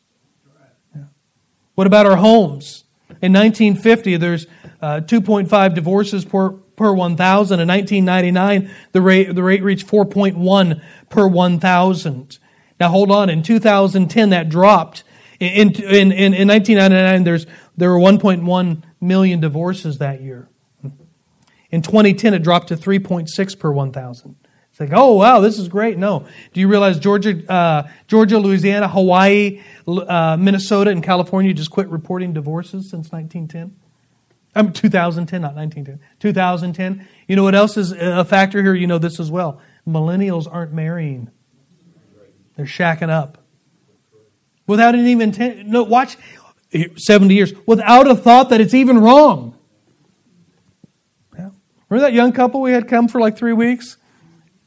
What 1.75 1.87
about 1.87 2.07
our 2.07 2.17
homes? 2.17 2.85
In 3.21 3.33
1950, 3.33 4.17
there's 4.17 4.47
uh, 4.81 5.01
2.5 5.01 5.75
divorces 5.75 6.25
per, 6.25 6.55
per 6.77 6.93
1,000. 6.93 7.61
In 7.61 7.69
1999, 7.69 8.71
the 8.93 9.01
rate, 9.01 9.35
the 9.35 9.43
rate 9.43 9.63
reached 9.63 9.87
4.1 9.87 10.83
per 11.09 11.27
1,000. 11.27 12.39
Now, 12.81 12.89
hold 12.89 13.11
on. 13.11 13.31
In 13.31 13.43
2010, 13.43 14.31
that 14.31 14.49
dropped. 14.49 15.05
In, 15.41 15.73
in, 15.73 16.13
in, 16.13 16.35
in 16.35 16.49
1999, 16.49 17.25
there's, 17.25 17.47
there 17.77 17.91
were 17.91 17.99
1.1 17.99 18.83
million 19.01 19.41
divorces 19.41 19.99
that 19.99 20.21
year. 20.21 20.49
In 21.71 21.83
2010, 21.83 22.35
it 22.35 22.43
dropped 22.43 22.69
to 22.69 22.77
3.6 22.77 23.59
per 23.59 23.73
1,000. 23.73 24.37
It's 24.71 24.81
like, 24.81 24.91
oh 24.93 25.13
wow, 25.13 25.39
this 25.39 25.61
is 25.61 25.69
great. 25.69 25.99
No, 25.99 26.27
do 26.53 26.59
you 26.59 26.67
realize 26.67 26.99
Georgia, 26.99 27.49
uh, 27.49 27.89
Georgia, 28.09 28.41
Louisiana, 28.41 28.89
Hawaii, 28.89 29.63
uh, 29.87 30.37
Minnesota, 30.37 30.91
and 30.91 31.01
California 31.01 31.55
just 31.55 31.71
quit 31.71 31.89
reporting 31.89 32.33
divorces 32.33 32.91
since 32.91 33.13
1910? 33.13 33.84
Um, 34.55 34.73
2010, 34.73 35.40
not 35.40 35.55
1910. 35.55 36.07
2010. 36.21 37.09
You 37.27 37.37
know 37.37 37.43
what 37.43 37.55
else 37.55 37.77
is 37.77 37.93
a 37.93 38.25
factor 38.25 38.62
here? 38.62 38.75
You 38.75 38.87
know 38.87 38.99
this 38.99 39.19
as 39.19 39.31
well. 39.31 39.61
Millennials 39.87 40.47
aren't 40.51 40.73
marrying; 40.73 41.31
they're 42.57 42.67
shacking 42.67 43.11
up 43.11 43.38
without 44.67 44.95
an 44.95 45.07
even 45.07 45.35
no. 45.71 45.83
Watch 45.83 46.17
70 46.97 47.35
years 47.35 47.53
without 47.67 48.11
a 48.11 48.14
thought 48.14 48.51
that 48.51 48.61
it's 48.61 48.75
even 48.75 48.99
wrong. 48.99 49.57
Yeah. 51.37 51.51
Remember 51.88 52.09
that 52.09 52.12
young 52.12 52.33
couple 52.33 52.61
we 52.61 52.73
had 52.73 52.88
come 52.88 53.09
for 53.09 53.21
like 53.21 53.37
three 53.37 53.53
weeks? 53.53 53.97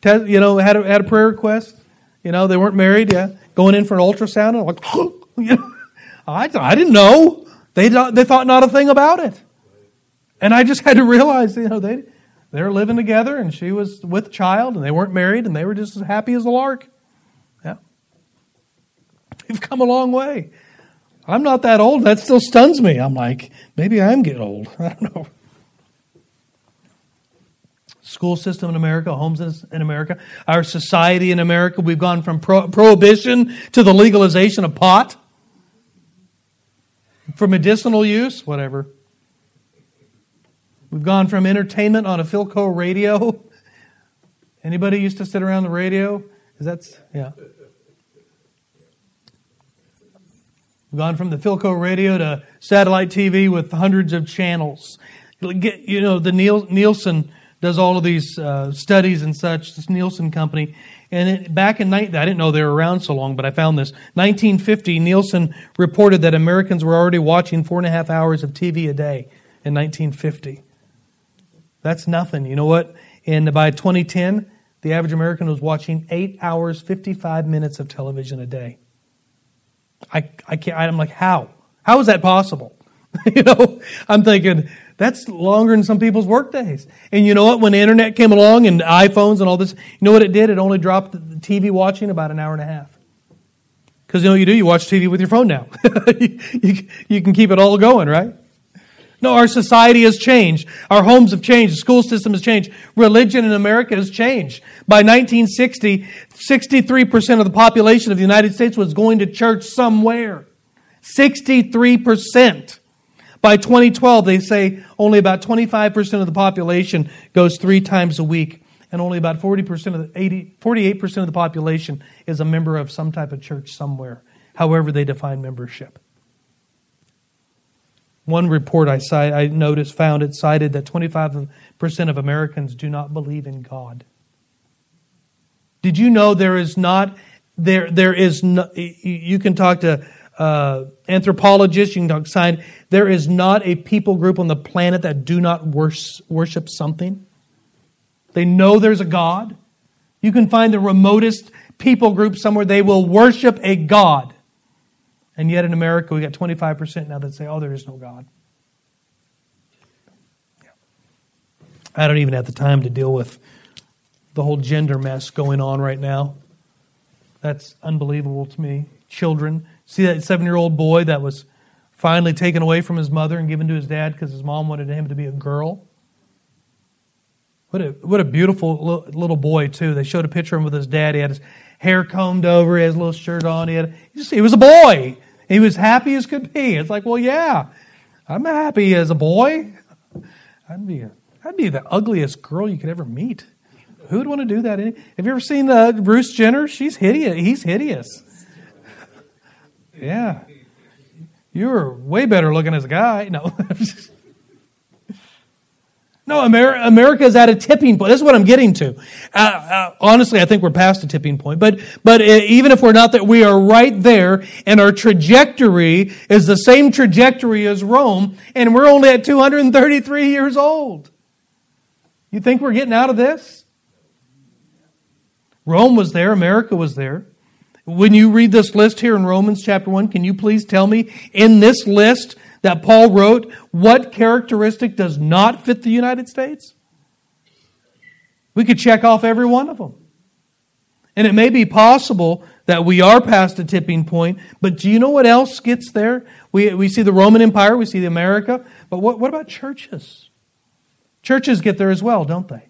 you 0.03 0.39
know, 0.39 0.57
had 0.57 0.75
a, 0.75 0.83
had 0.83 1.01
a 1.01 1.03
prayer 1.03 1.27
request. 1.27 1.75
You 2.23 2.31
know, 2.31 2.47
they 2.47 2.57
weren't 2.57 2.75
married. 2.75 3.11
Yeah, 3.11 3.29
going 3.55 3.75
in 3.75 3.85
for 3.85 3.95
an 3.95 4.01
ultrasound. 4.01 4.55
And 4.57 4.65
like, 4.65 4.83
you 5.37 5.55
know, 5.55 5.73
I, 6.27 6.49
I 6.53 6.75
didn't 6.75 6.93
know. 6.93 7.47
They 7.73 7.89
they 7.89 8.23
thought 8.23 8.47
not 8.47 8.63
a 8.63 8.67
thing 8.67 8.89
about 8.89 9.19
it, 9.19 9.41
and 10.41 10.53
I 10.53 10.63
just 10.63 10.81
had 10.85 10.97
to 10.97 11.03
realize, 11.03 11.55
you 11.55 11.69
know, 11.69 11.79
they 11.79 12.03
they 12.51 12.61
were 12.61 12.71
living 12.71 12.95
together, 12.95 13.37
and 13.37 13.53
she 13.53 13.71
was 13.71 14.01
with 14.03 14.31
child, 14.31 14.75
and 14.75 14.83
they 14.83 14.91
weren't 14.91 15.13
married, 15.13 15.45
and 15.45 15.55
they 15.55 15.65
were 15.65 15.75
just 15.75 15.95
as 15.95 16.03
happy 16.03 16.33
as 16.33 16.45
a 16.45 16.49
lark. 16.49 16.87
Yeah, 17.63 17.75
we've 19.47 19.61
come 19.61 19.81
a 19.81 19.85
long 19.85 20.11
way. 20.11 20.51
I'm 21.27 21.43
not 21.43 21.63
that 21.63 21.81
old. 21.81 22.03
That 22.03 22.19
still 22.19 22.39
stuns 22.39 22.81
me. 22.81 22.97
I'm 22.97 23.13
like, 23.13 23.51
maybe 23.75 23.99
I 24.01 24.13
am 24.13 24.23
getting 24.23 24.41
old. 24.41 24.69
I 24.79 24.89
don't 24.89 25.15
know 25.15 25.27
school 28.07 28.35
system 28.37 28.69
in 28.69 28.75
America, 28.75 29.13
homes 29.13 29.63
in 29.71 29.81
America, 29.81 30.17
our 30.47 30.63
society 30.63 31.31
in 31.31 31.39
America. 31.39 31.81
We've 31.81 31.99
gone 31.99 32.23
from 32.23 32.39
pro- 32.39 32.67
prohibition 32.67 33.53
to 33.73 33.83
the 33.83 33.93
legalization 33.93 34.63
of 34.63 34.73
pot 34.75 35.17
for 37.35 37.47
medicinal 37.47 38.05
use, 38.05 38.47
whatever. 38.47 38.87
We've 40.89 41.03
gone 41.03 41.27
from 41.27 41.45
entertainment 41.45 42.07
on 42.07 42.19
a 42.19 42.23
Philco 42.23 42.73
radio. 42.73 43.43
Anybody 44.63 44.99
used 44.99 45.17
to 45.17 45.25
sit 45.25 45.43
around 45.43 45.63
the 45.63 45.69
radio? 45.69 46.23
Is 46.59 46.65
that 46.65 46.85
yeah? 47.13 47.31
We've 50.91 50.97
gone 50.97 51.17
from 51.17 51.29
the 51.29 51.37
Philco 51.37 51.79
radio 51.79 52.17
to 52.17 52.43
satellite 52.61 53.09
TV 53.09 53.49
with 53.49 53.71
hundreds 53.71 54.13
of 54.13 54.27
channels. 54.27 54.97
You 55.41 55.99
know 55.99 56.19
the 56.19 56.31
Nielsen 56.31 57.31
does 57.59 57.77
all 57.77 57.97
of 57.97 58.03
these 58.03 58.39
uh, 58.39 58.71
studies 58.71 59.23
and 59.23 59.35
such, 59.35 59.75
this 59.75 59.89
Nielsen 59.89 60.31
company. 60.31 60.73
And 61.11 61.29
it, 61.29 61.53
back 61.53 61.81
in, 61.81 61.93
I 61.93 62.05
didn't 62.05 62.37
know 62.37 62.51
they 62.51 62.63
were 62.63 62.73
around 62.73 63.01
so 63.01 63.13
long, 63.13 63.35
but 63.35 63.45
I 63.45 63.51
found 63.51 63.77
this. 63.77 63.91
1950, 64.13 64.99
Nielsen 64.99 65.53
reported 65.77 66.21
that 66.21 66.33
Americans 66.33 66.85
were 66.85 66.95
already 66.95 67.19
watching 67.19 67.63
four 67.63 67.79
and 67.79 67.87
a 67.87 67.89
half 67.89 68.09
hours 68.09 68.43
of 68.43 68.51
TV 68.51 68.89
a 68.89 68.93
day 68.93 69.27
in 69.65 69.73
1950. 69.73 70.63
That's 71.87 72.05
nothing. 72.05 72.45
You 72.45 72.57
know 72.57 72.65
what? 72.65 72.93
And 73.25 73.53
by 73.53 73.71
2010, 73.71 74.51
the 74.81 74.91
average 74.91 75.13
American 75.13 75.47
was 75.47 75.61
watching 75.61 76.05
eight 76.09 76.37
hours, 76.41 76.81
55 76.81 77.47
minutes 77.47 77.79
of 77.79 77.87
television 77.87 78.41
a 78.41 78.45
day. 78.45 78.79
I, 80.11 80.29
I 80.45 80.57
can't, 80.57 80.77
I'm 80.77 80.97
like, 80.97 81.11
how? 81.11 81.49
How 81.83 82.01
is 82.01 82.07
that 82.07 82.21
possible? 82.21 82.77
you 83.33 83.41
know, 83.41 83.81
I'm 84.09 84.25
thinking, 84.25 84.69
that's 84.97 85.29
longer 85.29 85.71
than 85.71 85.85
some 85.85 85.97
people's 85.97 86.25
work 86.25 86.51
days. 86.51 86.87
And 87.13 87.25
you 87.25 87.33
know 87.33 87.45
what? 87.45 87.61
When 87.61 87.71
the 87.71 87.79
internet 87.79 88.17
came 88.17 88.33
along 88.33 88.67
and 88.67 88.81
iPhones 88.81 89.39
and 89.39 89.47
all 89.47 89.55
this, 89.55 89.71
you 89.71 89.77
know 90.01 90.11
what 90.11 90.23
it 90.23 90.33
did? 90.33 90.49
It 90.49 90.57
only 90.57 90.79
dropped 90.79 91.13
the 91.13 91.19
TV 91.37 91.71
watching 91.71 92.09
about 92.09 92.31
an 92.31 92.39
hour 92.39 92.51
and 92.51 92.61
a 92.61 92.65
half. 92.65 92.99
Because 94.05 94.23
you 94.23 94.27
know 94.27 94.33
what 94.33 94.41
you 94.41 94.45
do? 94.45 94.53
You 94.53 94.65
watch 94.65 94.87
TV 94.87 95.07
with 95.07 95.21
your 95.21 95.29
phone 95.29 95.47
now. 95.47 95.67
you, 96.19 96.39
you, 96.51 96.87
you 97.07 97.21
can 97.21 97.31
keep 97.31 97.49
it 97.49 97.59
all 97.59 97.77
going, 97.77 98.09
right? 98.09 98.35
No, 99.19 99.33
our 99.33 99.47
society 99.47 100.03
has 100.03 100.17
changed. 100.17 100.67
Our 100.91 101.03
homes 101.03 101.31
have 101.31 101.41
changed. 101.41 101.73
The 101.73 101.77
school 101.77 102.03
system 102.03 102.33
has 102.33 102.41
changed. 102.41 102.71
Religion 102.95 103.45
in 103.45 103.51
America 103.51 103.95
has 103.95 104.11
changed. 104.11 104.61
By 104.87 104.97
1960, 104.97 106.07
63% 106.33 107.39
of 107.39 107.45
the 107.45 107.51
population 107.51 108.11
of 108.11 108.17
the 108.17 108.21
United 108.21 108.53
States 108.53 108.77
was 108.77 108.93
going 108.93 109.19
to 109.19 109.25
church 109.25 109.63
somewhere. 109.63 110.45
63%. 111.01 112.79
By 113.41 113.57
2012, 113.57 114.25
they 114.25 114.39
say 114.39 114.83
only 114.99 115.19
about 115.19 115.41
25% 115.41 116.19
of 116.19 116.25
the 116.25 116.31
population 116.31 117.09
goes 117.33 117.57
three 117.57 117.81
times 117.81 118.19
a 118.19 118.23
week, 118.23 118.63
and 118.91 119.01
only 119.01 119.17
about 119.17 119.39
40% 119.39 119.95
of 119.95 120.13
the 120.13 120.19
80, 120.19 120.57
48% 120.61 121.17
of 121.17 121.25
the 121.25 121.31
population 121.31 122.03
is 122.25 122.39
a 122.39 122.45
member 122.45 122.77
of 122.77 122.91
some 122.91 123.11
type 123.11 123.31
of 123.31 123.41
church 123.41 123.73
somewhere, 123.73 124.21
however 124.55 124.91
they 124.91 125.05
define 125.05 125.41
membership. 125.41 125.99
One 128.27 128.49
report 128.49 128.89
I, 128.89 128.97
cite, 128.97 129.31
I 129.31 129.47
noticed 129.47 129.95
found 129.95 130.21
it 130.21 130.35
cited 130.35 130.73
that 130.73 130.83
25% 130.83 131.47
of 132.09 132.17
Americans 132.17 132.75
do 132.75 132.89
not 132.89 133.13
believe 133.13 133.47
in 133.47 133.61
God. 133.61 134.03
Did 135.81 135.97
you 135.97 136.09
know 136.09 136.33
there 136.33 136.57
is 136.57 136.75
not 136.75 137.17
there 137.57 137.89
there 137.89 138.13
is 138.13 138.43
no, 138.43 138.69
you 138.75 139.39
can 139.39 139.55
talk 139.55 139.79
to 139.79 140.05
uh, 140.37 140.83
anthropologists, 141.07 141.95
you 141.95 142.01
can 142.01 142.09
talk 142.09 142.25
to 142.25 142.29
science, 142.29 142.61
there 142.89 143.07
is 143.07 143.29
not 143.29 143.65
a 143.65 143.75
people 143.75 144.17
group 144.17 144.39
on 144.39 144.47
the 144.47 144.57
planet 144.57 145.03
that 145.03 145.23
do 145.23 145.39
not 145.39 145.65
worship 145.65 146.67
something. 146.67 147.25
They 148.33 148.43
know 148.43 148.77
there's 148.77 148.99
a 148.99 149.05
God. 149.05 149.55
You 150.19 150.33
can 150.33 150.49
find 150.49 150.73
the 150.73 150.81
remotest 150.81 151.49
people 151.77 152.11
group 152.11 152.35
somewhere, 152.35 152.65
they 152.65 152.81
will 152.81 153.05
worship 153.05 153.57
a 153.63 153.77
God. 153.77 154.33
And 155.37 155.51
yet 155.51 155.63
in 155.63 155.71
America, 155.71 156.13
we 156.13 156.21
got 156.21 156.33
25% 156.33 157.07
now 157.07 157.19
that 157.19 157.33
say, 157.33 157.47
oh, 157.47 157.59
there 157.59 157.71
is 157.71 157.87
no 157.87 157.93
God. 157.93 158.25
I 161.95 162.07
don't 162.07 162.17
even 162.17 162.33
have 162.33 162.45
the 162.45 162.51
time 162.51 162.83
to 162.83 162.89
deal 162.89 163.13
with 163.13 163.39
the 164.33 164.43
whole 164.43 164.57
gender 164.57 164.97
mess 164.97 165.29
going 165.29 165.61
on 165.61 165.79
right 165.79 165.99
now. 165.99 166.35
That's 167.41 167.75
unbelievable 167.81 168.45
to 168.45 168.61
me. 168.61 168.85
Children 169.09 169.65
See 169.89 170.03
that 170.03 170.21
seven 170.21 170.45
year 170.45 170.57
old 170.57 170.75
boy 170.75 171.05
that 171.05 171.21
was 171.21 171.45
finally 171.93 172.33
taken 172.33 172.61
away 172.61 172.81
from 172.81 172.97
his 172.97 173.09
mother 173.09 173.39
and 173.39 173.47
given 173.47 173.69
to 173.69 173.73
his 173.73 173.87
dad 173.87 174.11
because 174.11 174.33
his 174.33 174.43
mom 174.43 174.67
wanted 174.67 174.89
him 174.89 175.07
to 175.07 175.15
be 175.15 175.25
a 175.25 175.31
girl? 175.31 175.87
What 177.69 177.81
a, 177.81 177.89
what 178.01 178.19
a 178.19 178.25
beautiful 178.25 179.05
little 179.07 179.37
boy, 179.37 179.69
too. 179.69 179.93
They 179.93 180.03
showed 180.03 180.25
a 180.25 180.27
picture 180.27 180.57
of 180.57 180.59
him 180.59 180.65
with 180.65 180.73
his 180.73 180.87
dad. 180.87 181.15
He 181.15 181.21
had 181.21 181.31
his 181.31 181.39
hair 181.79 182.03
combed 182.03 182.45
over, 182.45 182.75
he 182.75 182.83
had 182.83 182.89
his 182.89 182.97
little 182.97 183.13
shirt 183.13 183.45
on. 183.45 183.69
He, 183.69 183.75
had, 183.75 183.95
he 184.13 184.41
was 184.41 184.51
a 184.51 184.57
boy. 184.57 185.17
He 185.47 185.59
was 185.59 185.75
happy 185.75 186.15
as 186.15 186.25
could 186.25 186.53
be. 186.53 186.75
It's 186.75 186.89
like, 186.89 187.05
well, 187.05 187.17
yeah, 187.17 187.67
I'm 188.27 188.45
happy 188.45 188.93
as 188.95 189.09
a 189.09 189.15
boy. 189.15 189.73
I'd 190.69 190.85
be, 190.85 191.01
a, 191.01 191.11
I'd 191.43 191.55
be 191.55 191.69
the 191.69 191.85
ugliest 191.87 192.41
girl 192.41 192.69
you 192.69 192.77
could 192.77 192.89
ever 192.89 193.05
meet. 193.05 193.45
Who 194.09 194.17
would 194.19 194.27
want 194.27 194.41
to 194.41 194.45
do 194.45 194.61
that? 194.61 194.79
Have 194.79 194.95
you 195.25 195.31
ever 195.31 195.39
seen 195.39 195.69
uh, 195.69 195.91
Bruce 195.91 196.31
Jenner? 196.33 196.67
She's 196.67 196.97
hideous. 196.97 197.35
He's 197.35 197.63
hideous. 197.63 198.23
Yeah. 199.93 200.41
You're 201.51 201.91
way 201.91 202.25
better 202.25 202.53
looking 202.53 202.73
as 202.73 202.85
a 202.85 202.87
guy. 202.87 203.29
No. 203.29 203.55
no, 206.27 206.41
America, 206.41 206.81
America 206.83 207.23
is 207.23 207.37
at 207.37 207.47
a 207.47 207.55
tipping 207.55 207.97
point. 207.97 208.09
This 208.09 208.19
is 208.19 208.23
what 208.23 208.35
I'm 208.35 208.43
getting 208.43 208.73
to. 208.73 208.97
Uh, 209.33 209.37
uh, 209.37 209.95
honestly, 210.01 210.41
I 210.41 210.45
think 210.45 210.61
we're 210.61 210.71
past 210.71 211.01
a 211.05 211.07
tipping 211.07 211.37
point. 211.37 211.57
But, 211.57 211.79
but 212.03 212.19
uh, 212.19 212.25
even 212.25 212.73
if 212.73 212.81
we're 212.81 212.91
not 212.91 213.13
there, 213.13 213.23
we 213.23 213.45
are 213.45 213.57
right 213.57 213.97
there, 213.97 214.43
and 214.65 214.81
our 214.81 214.91
trajectory 214.91 216.11
is 216.29 216.45
the 216.45 216.57
same 216.57 216.91
trajectory 216.91 217.65
as 217.65 217.81
Rome, 217.81 218.37
and 218.53 218.75
we're 218.75 218.87
only 218.87 219.07
at 219.07 219.23
233 219.23 220.29
years 220.29 220.57
old. 220.57 221.11
You 222.29 222.41
think 222.41 222.61
we're 222.61 222.73
getting 222.73 222.93
out 222.93 223.09
of 223.09 223.15
this? 223.15 223.63
Rome 225.65 225.95
was 225.95 226.11
there, 226.11 226.33
America 226.33 226.75
was 226.75 226.95
there. 226.95 227.25
When 227.85 228.13
you 228.13 228.31
read 228.31 228.51
this 228.51 228.75
list 228.75 228.99
here 228.99 229.15
in 229.15 229.25
Romans 229.25 229.63
chapter 229.63 229.89
1, 229.89 230.09
can 230.09 230.25
you 230.25 230.33
please 230.33 230.65
tell 230.65 230.87
me 230.87 231.09
in 231.31 231.61
this 231.61 231.87
list 231.87 232.35
that 232.61 232.83
Paul 232.83 233.11
wrote 233.11 233.51
what 233.71 234.11
characteristic 234.11 234.95
does 234.95 235.17
not 235.17 235.65
fit 235.65 235.83
the 235.83 235.89
United 235.89 236.27
States? 236.27 236.73
We 238.53 238.65
could 238.65 238.79
check 238.79 239.03
off 239.03 239.23
every 239.23 239.45
one 239.45 239.69
of 239.69 239.77
them. 239.77 239.95
And 241.15 241.25
it 241.25 241.33
may 241.33 241.49
be 241.49 241.65
possible 241.65 242.43
that 242.67 242.85
we 242.85 243.01
are 243.01 243.21
past 243.21 243.57
a 243.59 243.63
tipping 243.63 244.05
point, 244.05 244.39
but 244.61 244.77
do 244.77 244.89
you 244.89 244.99
know 244.99 245.09
what 245.09 245.25
else 245.25 245.59
gets 245.59 245.91
there? 245.91 246.25
We, 246.51 246.73
we 246.73 246.89
see 246.89 247.01
the 247.01 247.13
Roman 247.13 247.41
Empire, 247.41 247.75
we 247.75 247.85
see 247.85 247.99
the 247.99 248.07
America, 248.07 248.65
but 248.89 248.99
what, 248.99 249.19
what 249.19 249.29
about 249.29 249.47
churches? 249.47 250.29
Churches 251.23 251.61
get 251.61 251.77
there 251.77 251.89
as 251.89 252.03
well, 252.03 252.23
don't 252.23 252.47
they? 252.47 252.67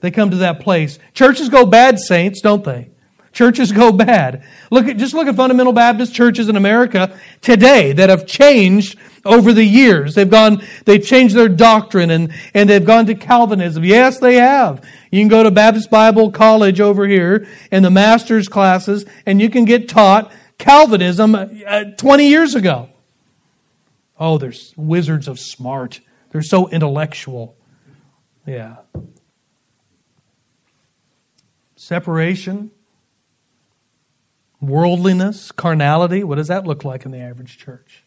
They 0.00 0.10
come 0.10 0.30
to 0.30 0.36
that 0.36 0.60
place. 0.60 0.98
Churches 1.14 1.48
go 1.48 1.64
bad, 1.64 1.98
saints, 1.98 2.40
don't 2.40 2.62
they? 2.62 2.90
Churches 3.36 3.70
go 3.70 3.92
bad. 3.92 4.44
Look 4.70 4.88
at, 4.88 4.96
just 4.96 5.12
look 5.12 5.28
at 5.28 5.36
fundamental 5.36 5.74
Baptist 5.74 6.14
churches 6.14 6.48
in 6.48 6.56
America 6.56 7.14
today 7.42 7.92
that 7.92 8.08
have 8.08 8.26
changed 8.26 8.98
over 9.26 9.52
the 9.52 9.62
years. 9.62 10.14
They've 10.14 10.30
gone, 10.30 10.62
they've 10.86 11.04
changed 11.04 11.36
their 11.36 11.50
doctrine 11.50 12.10
and, 12.10 12.32
and 12.54 12.66
they've 12.66 12.82
gone 12.82 13.04
to 13.04 13.14
Calvinism. 13.14 13.84
Yes, 13.84 14.18
they 14.20 14.36
have. 14.36 14.82
You 15.10 15.20
can 15.20 15.28
go 15.28 15.42
to 15.42 15.50
Baptist 15.50 15.90
Bible 15.90 16.30
College 16.30 16.80
over 16.80 17.06
here 17.06 17.46
and 17.70 17.84
the 17.84 17.90
master's 17.90 18.48
classes 18.48 19.04
and 19.26 19.38
you 19.38 19.50
can 19.50 19.66
get 19.66 19.86
taught 19.86 20.32
Calvinism 20.56 21.34
uh, 21.34 21.84
20 21.98 22.28
years 22.28 22.54
ago. 22.54 22.88
Oh, 24.18 24.38
there's 24.38 24.72
wizards 24.78 25.28
of 25.28 25.38
smart. 25.38 26.00
They're 26.30 26.40
so 26.40 26.70
intellectual. 26.70 27.54
Yeah. 28.46 28.76
Separation, 31.74 32.70
Worldliness, 34.60 35.52
carnality, 35.52 36.24
what 36.24 36.36
does 36.36 36.48
that 36.48 36.66
look 36.66 36.84
like 36.84 37.04
in 37.04 37.10
the 37.10 37.18
average 37.18 37.58
church? 37.58 38.04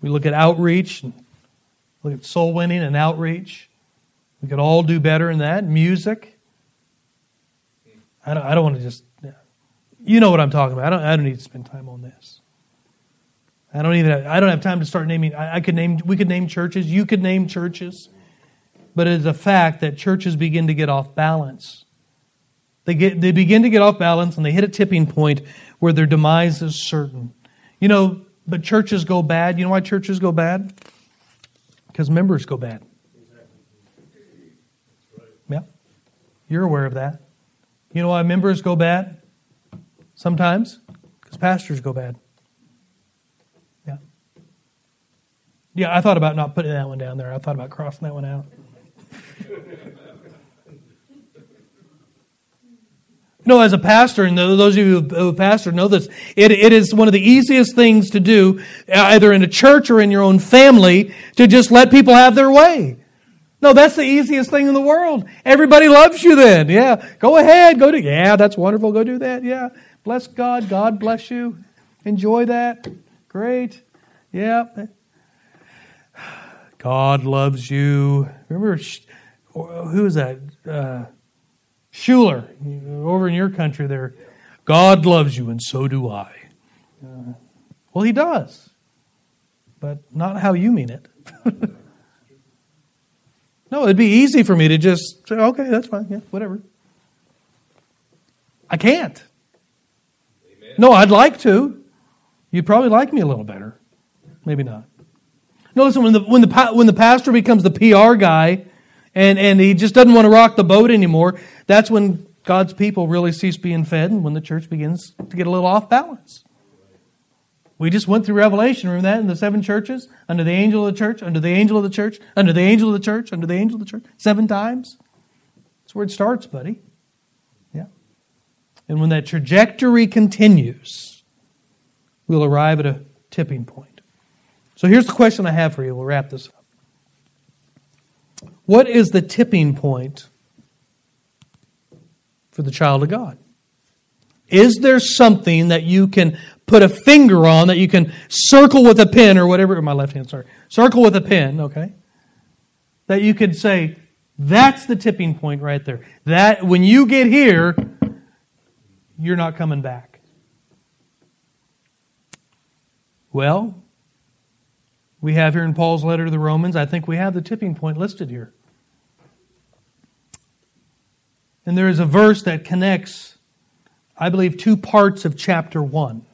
We 0.00 0.08
look 0.08 0.24
at 0.24 0.32
outreach, 0.32 1.02
and 1.02 1.12
look 2.02 2.14
at 2.14 2.24
soul 2.24 2.54
winning 2.54 2.80
and 2.80 2.94
outreach. 2.94 3.68
We 4.40 4.48
could 4.48 4.60
all 4.60 4.82
do 4.84 5.00
better 5.00 5.30
in 5.30 5.38
that. 5.38 5.64
Music. 5.64 6.38
I 8.24 8.34
don't, 8.34 8.44
I 8.44 8.54
don't 8.54 8.62
want 8.62 8.76
to 8.76 8.82
just, 8.82 9.04
you 10.00 10.20
know 10.20 10.30
what 10.30 10.40
I'm 10.40 10.50
talking 10.50 10.74
about. 10.74 10.92
I 10.92 10.96
don't, 10.96 11.04
I 11.04 11.16
don't 11.16 11.24
need 11.24 11.36
to 11.36 11.42
spend 11.42 11.66
time 11.66 11.88
on 11.88 12.02
this. 12.02 12.40
I 13.74 13.82
don't 13.82 13.96
even, 13.96 14.10
have, 14.10 14.26
I 14.26 14.38
don't 14.38 14.48
have 14.48 14.60
time 14.60 14.80
to 14.80 14.86
start 14.86 15.06
naming, 15.06 15.34
I, 15.34 15.56
I 15.56 15.60
could 15.60 15.74
name, 15.74 15.98
we 16.04 16.16
could 16.16 16.28
name 16.28 16.46
churches, 16.46 16.86
you 16.86 17.04
could 17.04 17.22
name 17.22 17.48
churches. 17.48 18.08
But 18.94 19.06
it 19.06 19.14
is 19.14 19.26
a 19.26 19.34
fact 19.34 19.80
that 19.80 19.96
churches 19.96 20.36
begin 20.36 20.66
to 20.68 20.74
get 20.74 20.88
off 20.88 21.14
balance. 21.14 21.84
They, 22.88 22.94
get, 22.94 23.20
they 23.20 23.32
begin 23.32 23.64
to 23.64 23.68
get 23.68 23.82
off 23.82 23.98
balance 23.98 24.38
and 24.38 24.46
they 24.46 24.50
hit 24.50 24.64
a 24.64 24.68
tipping 24.68 25.06
point 25.06 25.42
where 25.78 25.92
their 25.92 26.06
demise 26.06 26.62
is 26.62 26.74
certain. 26.74 27.34
You 27.80 27.88
know, 27.88 28.24
but 28.46 28.62
churches 28.62 29.04
go 29.04 29.22
bad. 29.22 29.58
You 29.58 29.66
know 29.66 29.70
why 29.72 29.80
churches 29.80 30.18
go 30.18 30.32
bad? 30.32 30.72
Because 31.88 32.08
members 32.08 32.46
go 32.46 32.56
bad. 32.56 32.82
Yeah. 35.50 35.60
You're 36.48 36.64
aware 36.64 36.86
of 36.86 36.94
that. 36.94 37.20
You 37.92 38.00
know 38.00 38.08
why 38.08 38.22
members 38.22 38.62
go 38.62 38.74
bad? 38.74 39.20
Sometimes? 40.14 40.80
Because 41.20 41.36
pastors 41.36 41.80
go 41.80 41.92
bad. 41.92 42.16
Yeah. 43.86 43.98
Yeah, 45.74 45.94
I 45.94 46.00
thought 46.00 46.16
about 46.16 46.36
not 46.36 46.54
putting 46.54 46.72
that 46.72 46.88
one 46.88 46.96
down 46.96 47.18
there. 47.18 47.34
I 47.34 47.38
thought 47.38 47.54
about 47.54 47.68
crossing 47.68 48.08
that 48.08 48.14
one 48.14 48.24
out. 48.24 48.46
Know, 53.48 53.60
as 53.60 53.72
a 53.72 53.78
pastor, 53.78 54.24
and 54.24 54.38
those 54.38 54.76
of 54.76 54.86
you 54.86 55.00
who 55.00 55.32
pastor 55.32 55.72
know 55.72 55.88
this, 55.88 56.08
it, 56.36 56.52
it 56.52 56.72
is 56.72 56.94
one 56.94 57.08
of 57.08 57.12
the 57.12 57.20
easiest 57.20 57.74
things 57.74 58.10
to 58.10 58.20
do, 58.20 58.62
either 58.88 59.32
in 59.32 59.42
a 59.42 59.48
church 59.48 59.90
or 59.90 60.00
in 60.00 60.10
your 60.10 60.22
own 60.22 60.38
family, 60.38 61.14
to 61.36 61.46
just 61.46 61.70
let 61.70 61.90
people 61.90 62.14
have 62.14 62.34
their 62.34 62.50
way. 62.50 62.98
No, 63.60 63.72
that's 63.72 63.96
the 63.96 64.02
easiest 64.02 64.50
thing 64.50 64.68
in 64.68 64.74
the 64.74 64.80
world. 64.80 65.28
Everybody 65.44 65.88
loves 65.88 66.22
you 66.22 66.36
then. 66.36 66.68
Yeah. 66.68 67.04
Go 67.18 67.38
ahead. 67.38 67.80
Go 67.80 67.90
to, 67.90 68.00
yeah, 68.00 68.36
that's 68.36 68.56
wonderful. 68.56 68.92
Go 68.92 69.02
do 69.02 69.18
that. 69.18 69.42
Yeah. 69.42 69.70
Bless 70.04 70.28
God. 70.28 70.68
God 70.68 71.00
bless 71.00 71.30
you. 71.30 71.58
Enjoy 72.04 72.44
that. 72.44 72.86
Great. 73.28 73.82
Yeah. 74.32 74.64
God 76.78 77.24
loves 77.24 77.68
you. 77.68 78.28
Remember, 78.48 78.80
who 79.52 80.06
is 80.06 80.14
that? 80.14 80.38
Uh, 80.64 81.06
Schuller, 81.98 82.46
over 83.04 83.26
in 83.28 83.34
your 83.34 83.50
country 83.50 83.88
there, 83.88 84.14
God 84.64 85.04
loves 85.04 85.36
you 85.36 85.50
and 85.50 85.60
so 85.60 85.88
do 85.88 86.08
I. 86.08 86.32
Uh, 87.04 87.32
well, 87.92 88.04
he 88.04 88.12
does, 88.12 88.70
but 89.80 89.98
not 90.14 90.38
how 90.38 90.52
you 90.52 90.70
mean 90.70 90.90
it. 90.90 91.08
no, 93.72 93.82
it'd 93.82 93.96
be 93.96 94.06
easy 94.06 94.44
for 94.44 94.54
me 94.54 94.68
to 94.68 94.78
just 94.78 95.26
say, 95.26 95.34
okay, 95.34 95.68
that's 95.68 95.88
fine, 95.88 96.06
yeah, 96.08 96.20
whatever. 96.30 96.60
I 98.70 98.76
can't. 98.76 99.20
Amen. 100.46 100.74
No, 100.78 100.92
I'd 100.92 101.10
like 101.10 101.40
to. 101.40 101.82
You'd 102.52 102.66
probably 102.66 102.90
like 102.90 103.12
me 103.12 103.22
a 103.22 103.26
little 103.26 103.44
better. 103.44 103.76
Maybe 104.44 104.62
not. 104.62 104.84
No, 105.74 105.84
listen, 105.84 106.04
when 106.04 106.12
the, 106.12 106.20
when 106.20 106.42
the, 106.42 106.68
when 106.72 106.86
the 106.86 106.92
pastor 106.92 107.32
becomes 107.32 107.64
the 107.64 107.72
PR 107.72 108.14
guy 108.14 108.66
and, 109.18 109.36
and 109.36 109.58
he 109.58 109.74
just 109.74 109.94
doesn't 109.94 110.14
want 110.14 110.26
to 110.26 110.30
rock 110.30 110.54
the 110.54 110.62
boat 110.62 110.92
anymore, 110.92 111.40
that's 111.66 111.90
when 111.90 112.28
God's 112.44 112.72
people 112.72 113.08
really 113.08 113.32
cease 113.32 113.56
being 113.56 113.84
fed 113.84 114.12
and 114.12 114.22
when 114.22 114.32
the 114.32 114.40
church 114.40 114.70
begins 114.70 115.10
to 115.10 115.36
get 115.36 115.48
a 115.48 115.50
little 115.50 115.66
off 115.66 115.90
balance. 115.90 116.44
We 117.78 117.90
just 117.90 118.06
went 118.06 118.24
through 118.24 118.36
Revelation, 118.36 118.88
remember 118.88 119.08
that 119.08 119.20
in 119.20 119.26
the 119.26 119.34
seven 119.34 119.60
churches? 119.60 120.08
Under 120.28 120.44
the 120.44 120.52
angel 120.52 120.86
of 120.86 120.94
the 120.94 120.98
church, 120.98 121.20
under 121.20 121.40
the 121.40 121.48
angel 121.48 121.76
of 121.76 121.82
the 121.82 121.90
church, 121.90 122.20
under 122.36 122.52
the 122.52 122.60
angel 122.60 122.88
of 122.88 122.92
the 122.92 123.04
church, 123.04 123.32
under 123.32 123.46
the 123.46 123.54
angel 123.54 123.80
of 123.80 123.80
the 123.80 123.90
church. 123.90 124.04
Seven 124.18 124.46
times. 124.46 124.98
That's 125.82 125.96
where 125.96 126.04
it 126.04 126.12
starts, 126.12 126.46
buddy. 126.46 126.80
Yeah. 127.74 127.86
And 128.88 129.00
when 129.00 129.08
that 129.08 129.26
trajectory 129.26 130.06
continues, 130.06 131.24
we'll 132.28 132.44
arrive 132.44 132.78
at 132.78 132.86
a 132.86 133.00
tipping 133.30 133.64
point. 133.64 134.00
So 134.76 134.86
here's 134.86 135.06
the 135.06 135.12
question 135.12 135.44
I 135.44 135.50
have 135.50 135.74
for 135.74 135.82
you. 135.82 135.96
We'll 135.96 136.04
wrap 136.04 136.30
this 136.30 136.46
up. 136.46 136.57
What 138.68 138.86
is 138.86 139.08
the 139.08 139.22
tipping 139.22 139.74
point 139.74 140.28
for 142.50 142.62
the 142.62 142.70
child 142.70 143.02
of 143.02 143.08
God? 143.08 143.38
Is 144.46 144.80
there 144.82 145.00
something 145.00 145.68
that 145.68 145.84
you 145.84 146.06
can 146.06 146.36
put 146.66 146.82
a 146.82 146.88
finger 146.90 147.46
on 147.46 147.68
that 147.68 147.78
you 147.78 147.88
can 147.88 148.12
circle 148.28 148.84
with 148.84 149.00
a 149.00 149.06
pen 149.06 149.38
or 149.38 149.46
whatever? 149.46 149.80
My 149.80 149.94
left 149.94 150.12
hand, 150.12 150.28
sorry. 150.28 150.44
Circle 150.68 151.02
with 151.02 151.16
a 151.16 151.22
pen, 151.22 151.60
okay? 151.60 151.94
That 153.06 153.22
you 153.22 153.32
could 153.32 153.56
say, 153.56 153.96
that's 154.38 154.84
the 154.84 154.96
tipping 154.96 155.38
point 155.38 155.62
right 155.62 155.82
there. 155.82 156.04
That 156.26 156.62
when 156.62 156.84
you 156.84 157.06
get 157.06 157.28
here, 157.28 157.74
you're 159.18 159.36
not 159.36 159.56
coming 159.56 159.80
back. 159.80 160.20
Well, 163.32 163.82
we 165.22 165.32
have 165.32 165.54
here 165.54 165.64
in 165.64 165.72
Paul's 165.72 166.04
letter 166.04 166.26
to 166.26 166.30
the 166.30 166.38
Romans, 166.38 166.76
I 166.76 166.84
think 166.84 167.08
we 167.08 167.16
have 167.16 167.32
the 167.32 167.40
tipping 167.40 167.74
point 167.74 167.96
listed 167.96 168.28
here. 168.28 168.52
And 171.68 171.76
there 171.76 171.90
is 171.90 171.98
a 171.98 172.06
verse 172.06 172.44
that 172.44 172.64
connects, 172.64 173.36
I 174.16 174.30
believe, 174.30 174.56
two 174.56 174.74
parts 174.74 175.26
of 175.26 175.36
chapter 175.36 175.82
1. 175.82 176.24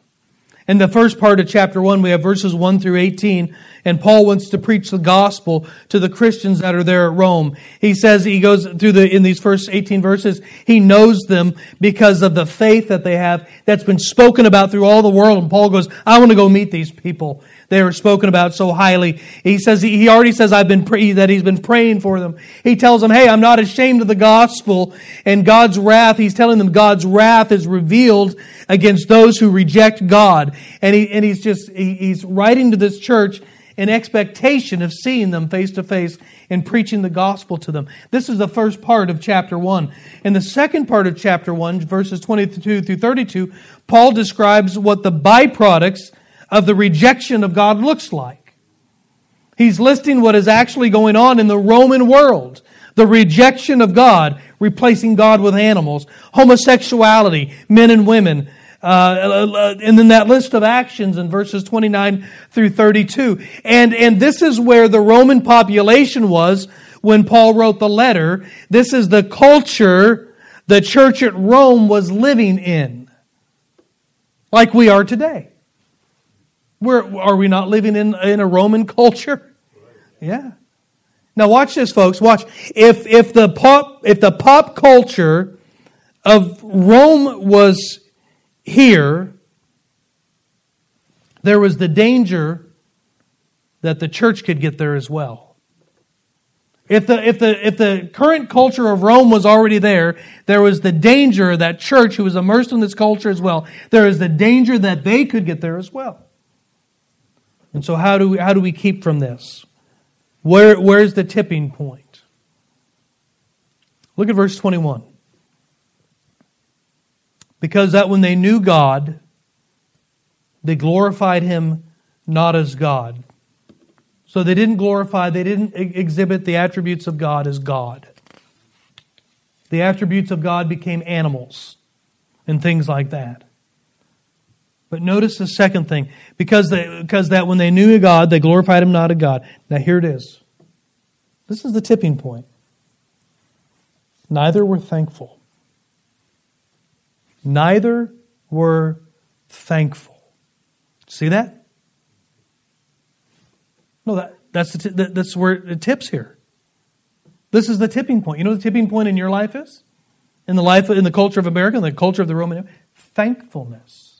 In 0.68 0.78
the 0.78 0.86
first 0.86 1.18
part 1.18 1.40
of 1.40 1.48
chapter 1.48 1.82
1, 1.82 2.02
we 2.02 2.10
have 2.10 2.22
verses 2.22 2.54
1 2.54 2.78
through 2.78 2.98
18, 2.98 3.56
and 3.84 4.00
Paul 4.00 4.26
wants 4.26 4.48
to 4.50 4.58
preach 4.58 4.92
the 4.92 4.98
gospel 4.98 5.66
to 5.88 5.98
the 5.98 6.08
Christians 6.08 6.60
that 6.60 6.76
are 6.76 6.84
there 6.84 7.08
at 7.10 7.16
Rome. 7.16 7.56
He 7.80 7.94
says, 7.94 8.24
he 8.24 8.38
goes 8.38 8.64
through 8.64 8.92
the, 8.92 9.12
in 9.12 9.24
these 9.24 9.40
first 9.40 9.68
18 9.72 10.00
verses, 10.00 10.40
he 10.68 10.78
knows 10.78 11.18
them 11.22 11.56
because 11.80 12.22
of 12.22 12.36
the 12.36 12.46
faith 12.46 12.86
that 12.86 13.02
they 13.02 13.16
have 13.16 13.50
that's 13.64 13.82
been 13.82 13.98
spoken 13.98 14.46
about 14.46 14.70
through 14.70 14.84
all 14.84 15.02
the 15.02 15.10
world. 15.10 15.38
And 15.38 15.50
Paul 15.50 15.68
goes, 15.68 15.88
I 16.06 16.20
want 16.20 16.30
to 16.30 16.36
go 16.36 16.48
meet 16.48 16.70
these 16.70 16.92
people 16.92 17.42
they 17.68 17.82
were 17.82 17.92
spoken 17.92 18.28
about 18.28 18.54
so 18.54 18.72
highly. 18.72 19.20
He 19.42 19.58
says 19.58 19.82
he 19.82 20.08
already 20.08 20.32
says 20.32 20.52
I've 20.52 20.68
been 20.68 20.84
pray, 20.84 21.12
that 21.12 21.30
he's 21.30 21.42
been 21.42 21.58
praying 21.58 22.00
for 22.00 22.20
them. 22.20 22.36
He 22.62 22.76
tells 22.76 23.00
them, 23.00 23.10
"Hey, 23.10 23.28
I'm 23.28 23.40
not 23.40 23.58
ashamed 23.58 24.02
of 24.02 24.08
the 24.08 24.14
gospel 24.14 24.94
and 25.24 25.44
God's 25.44 25.78
wrath." 25.78 26.16
He's 26.16 26.34
telling 26.34 26.58
them 26.58 26.72
God's 26.72 27.04
wrath 27.04 27.52
is 27.52 27.66
revealed 27.66 28.36
against 28.68 29.08
those 29.08 29.38
who 29.38 29.50
reject 29.50 30.06
God, 30.06 30.54
and 30.82 30.94
he 30.94 31.10
and 31.10 31.24
he's 31.24 31.42
just 31.42 31.70
he, 31.72 31.94
he's 31.94 32.24
writing 32.24 32.70
to 32.70 32.76
this 32.76 32.98
church 32.98 33.40
in 33.76 33.88
expectation 33.88 34.82
of 34.82 34.92
seeing 34.92 35.30
them 35.30 35.48
face 35.48 35.72
to 35.72 35.82
face 35.82 36.18
and 36.50 36.64
preaching 36.64 37.02
the 37.02 37.10
gospel 37.10 37.56
to 37.58 37.72
them. 37.72 37.88
This 38.10 38.28
is 38.28 38.38
the 38.38 38.48
first 38.48 38.80
part 38.80 39.10
of 39.10 39.20
chapter 39.20 39.58
1. 39.58 39.92
In 40.24 40.32
the 40.32 40.40
second 40.40 40.86
part 40.86 41.06
of 41.06 41.16
chapter 41.16 41.52
1, 41.52 41.80
verses 41.80 42.20
22 42.20 42.82
through 42.82 42.96
32, 42.96 43.52
Paul 43.86 44.12
describes 44.12 44.78
what 44.78 45.02
the 45.02 45.12
byproducts 45.12 46.12
of 46.54 46.66
the 46.66 46.74
rejection 46.74 47.42
of 47.42 47.52
God 47.52 47.80
looks 47.80 48.12
like. 48.12 48.54
He's 49.58 49.80
listing 49.80 50.20
what 50.20 50.36
is 50.36 50.46
actually 50.46 50.88
going 50.88 51.16
on 51.16 51.40
in 51.40 51.48
the 51.48 51.58
Roman 51.58 52.06
world. 52.06 52.62
The 52.94 53.08
rejection 53.08 53.80
of 53.80 53.92
God, 53.92 54.40
replacing 54.60 55.16
God 55.16 55.40
with 55.40 55.56
animals, 55.56 56.06
homosexuality, 56.32 57.52
men 57.68 57.90
and 57.90 58.06
women, 58.06 58.48
uh, 58.80 58.86
uh, 58.86 59.74
and 59.82 59.98
then 59.98 60.08
that 60.08 60.28
list 60.28 60.54
of 60.54 60.62
actions 60.62 61.16
in 61.16 61.28
verses 61.28 61.64
29 61.64 62.24
through 62.50 62.70
32. 62.70 63.44
And, 63.64 63.92
and 63.92 64.20
this 64.20 64.40
is 64.40 64.60
where 64.60 64.86
the 64.86 65.00
Roman 65.00 65.42
population 65.42 66.28
was 66.28 66.66
when 67.00 67.24
Paul 67.24 67.54
wrote 67.54 67.80
the 67.80 67.88
letter. 67.88 68.46
This 68.70 68.92
is 68.92 69.08
the 69.08 69.24
culture 69.24 70.36
the 70.68 70.80
church 70.80 71.20
at 71.24 71.34
Rome 71.34 71.88
was 71.88 72.12
living 72.12 72.58
in, 72.58 73.10
like 74.52 74.72
we 74.72 74.88
are 74.88 75.02
today. 75.02 75.53
We're, 76.84 77.18
are 77.18 77.36
we 77.36 77.48
not 77.48 77.68
living 77.68 77.96
in, 77.96 78.14
in 78.14 78.40
a 78.40 78.46
Roman 78.46 78.86
culture? 79.00 79.54
Yeah. 80.20 80.52
Now 81.36 81.48
watch 81.48 81.74
this, 81.74 81.90
folks. 81.90 82.20
Watch. 82.20 82.44
If, 82.74 83.06
if, 83.06 83.32
the 83.32 83.48
pop, 83.48 84.02
if 84.04 84.20
the 84.20 84.30
pop 84.30 84.76
culture 84.76 85.58
of 86.24 86.62
Rome 86.62 87.46
was 87.46 88.00
here, 88.62 89.34
there 91.42 91.60
was 91.60 91.76
the 91.76 91.88
danger 91.88 92.66
that 93.82 94.00
the 94.00 94.08
church 94.08 94.44
could 94.44 94.60
get 94.60 94.78
there 94.78 94.94
as 94.94 95.10
well. 95.10 95.56
If 96.88 97.06
the, 97.06 97.26
if 97.26 97.38
the, 97.38 97.66
if 97.66 97.78
the 97.78 98.10
current 98.12 98.50
culture 98.50 98.90
of 98.90 99.02
Rome 99.02 99.30
was 99.30 99.46
already 99.46 99.78
there, 99.78 100.16
there 100.46 100.60
was 100.60 100.82
the 100.82 100.92
danger 100.92 101.56
that 101.56 101.80
church 101.80 102.16
who 102.16 102.24
was 102.24 102.36
immersed 102.36 102.72
in 102.72 102.80
this 102.80 102.94
culture 102.94 103.30
as 103.30 103.40
well, 103.40 103.66
there 103.90 104.06
is 104.06 104.18
the 104.18 104.28
danger 104.28 104.78
that 104.78 105.02
they 105.02 105.24
could 105.24 105.46
get 105.46 105.60
there 105.60 105.78
as 105.78 105.92
well. 105.92 106.26
And 107.74 107.84
so, 107.84 107.96
how 107.96 108.16
do 108.16 108.30
we, 108.30 108.38
how 108.38 108.54
do 108.54 108.60
we 108.60 108.72
keep 108.72 109.02
from 109.02 109.18
this? 109.18 109.66
Where, 110.42 110.80
where's 110.80 111.14
the 111.14 111.24
tipping 111.24 111.70
point? 111.70 112.22
Look 114.16 114.28
at 114.28 114.36
verse 114.36 114.56
21. 114.56 115.02
Because 117.60 117.92
that 117.92 118.08
when 118.08 118.20
they 118.20 118.36
knew 118.36 118.60
God, 118.60 119.18
they 120.62 120.76
glorified 120.76 121.42
him 121.42 121.84
not 122.26 122.54
as 122.54 122.74
God. 122.74 123.24
So 124.26 124.42
they 124.42 124.54
didn't 124.54 124.76
glorify, 124.76 125.30
they 125.30 125.44
didn't 125.44 125.74
exhibit 125.74 126.44
the 126.44 126.56
attributes 126.56 127.06
of 127.06 127.18
God 127.18 127.46
as 127.46 127.58
God. 127.58 128.08
The 129.70 129.82
attributes 129.82 130.30
of 130.30 130.40
God 130.40 130.68
became 130.68 131.02
animals. 131.06 131.76
and 132.46 132.62
things 132.62 132.88
like 132.88 133.10
that. 133.10 133.44
But 134.94 135.02
notice 135.02 135.38
the 135.38 135.48
second 135.48 135.88
thing. 135.88 136.08
Because, 136.36 136.70
they, 136.70 137.02
because 137.02 137.30
that 137.30 137.48
when 137.48 137.58
they 137.58 137.72
knew 137.72 137.98
God, 137.98 138.30
they 138.30 138.38
glorified 138.38 138.80
him 138.80 138.92
not 138.92 139.10
a 139.10 139.16
God. 139.16 139.44
Now 139.68 139.78
here 139.78 139.98
it 139.98 140.04
is. 140.04 140.40
This 141.48 141.64
is 141.64 141.72
the 141.72 141.80
tipping 141.80 142.16
point. 142.16 142.46
Neither 144.30 144.64
were 144.64 144.78
thankful. 144.78 145.40
Neither 147.42 148.14
were 148.50 149.00
thankful. 149.48 150.16
See 151.08 151.26
that? 151.26 151.66
No, 154.06 154.14
that, 154.14 154.38
that's, 154.52 154.74
the 154.74 154.90
t- 154.90 155.12
that's 155.12 155.34
where 155.36 155.54
it 155.54 155.80
tips 155.80 156.10
here. 156.10 156.38
This 157.50 157.68
is 157.68 157.80
the 157.80 157.88
tipping 157.88 158.22
point. 158.22 158.38
You 158.38 158.44
know 158.44 158.54
the 158.54 158.62
tipping 158.62 158.88
point 158.88 159.08
in 159.08 159.16
your 159.16 159.28
life 159.28 159.56
is? 159.56 159.82
In 160.46 160.54
the 160.54 160.62
life, 160.62 160.88
in 160.88 161.02
the 161.02 161.10
culture 161.10 161.40
of 161.40 161.48
America, 161.48 161.78
in 161.78 161.82
the 161.82 161.90
culture 161.90 162.22
of 162.22 162.28
the 162.28 162.36
Roman 162.36 162.68
Thankfulness. 162.94 164.13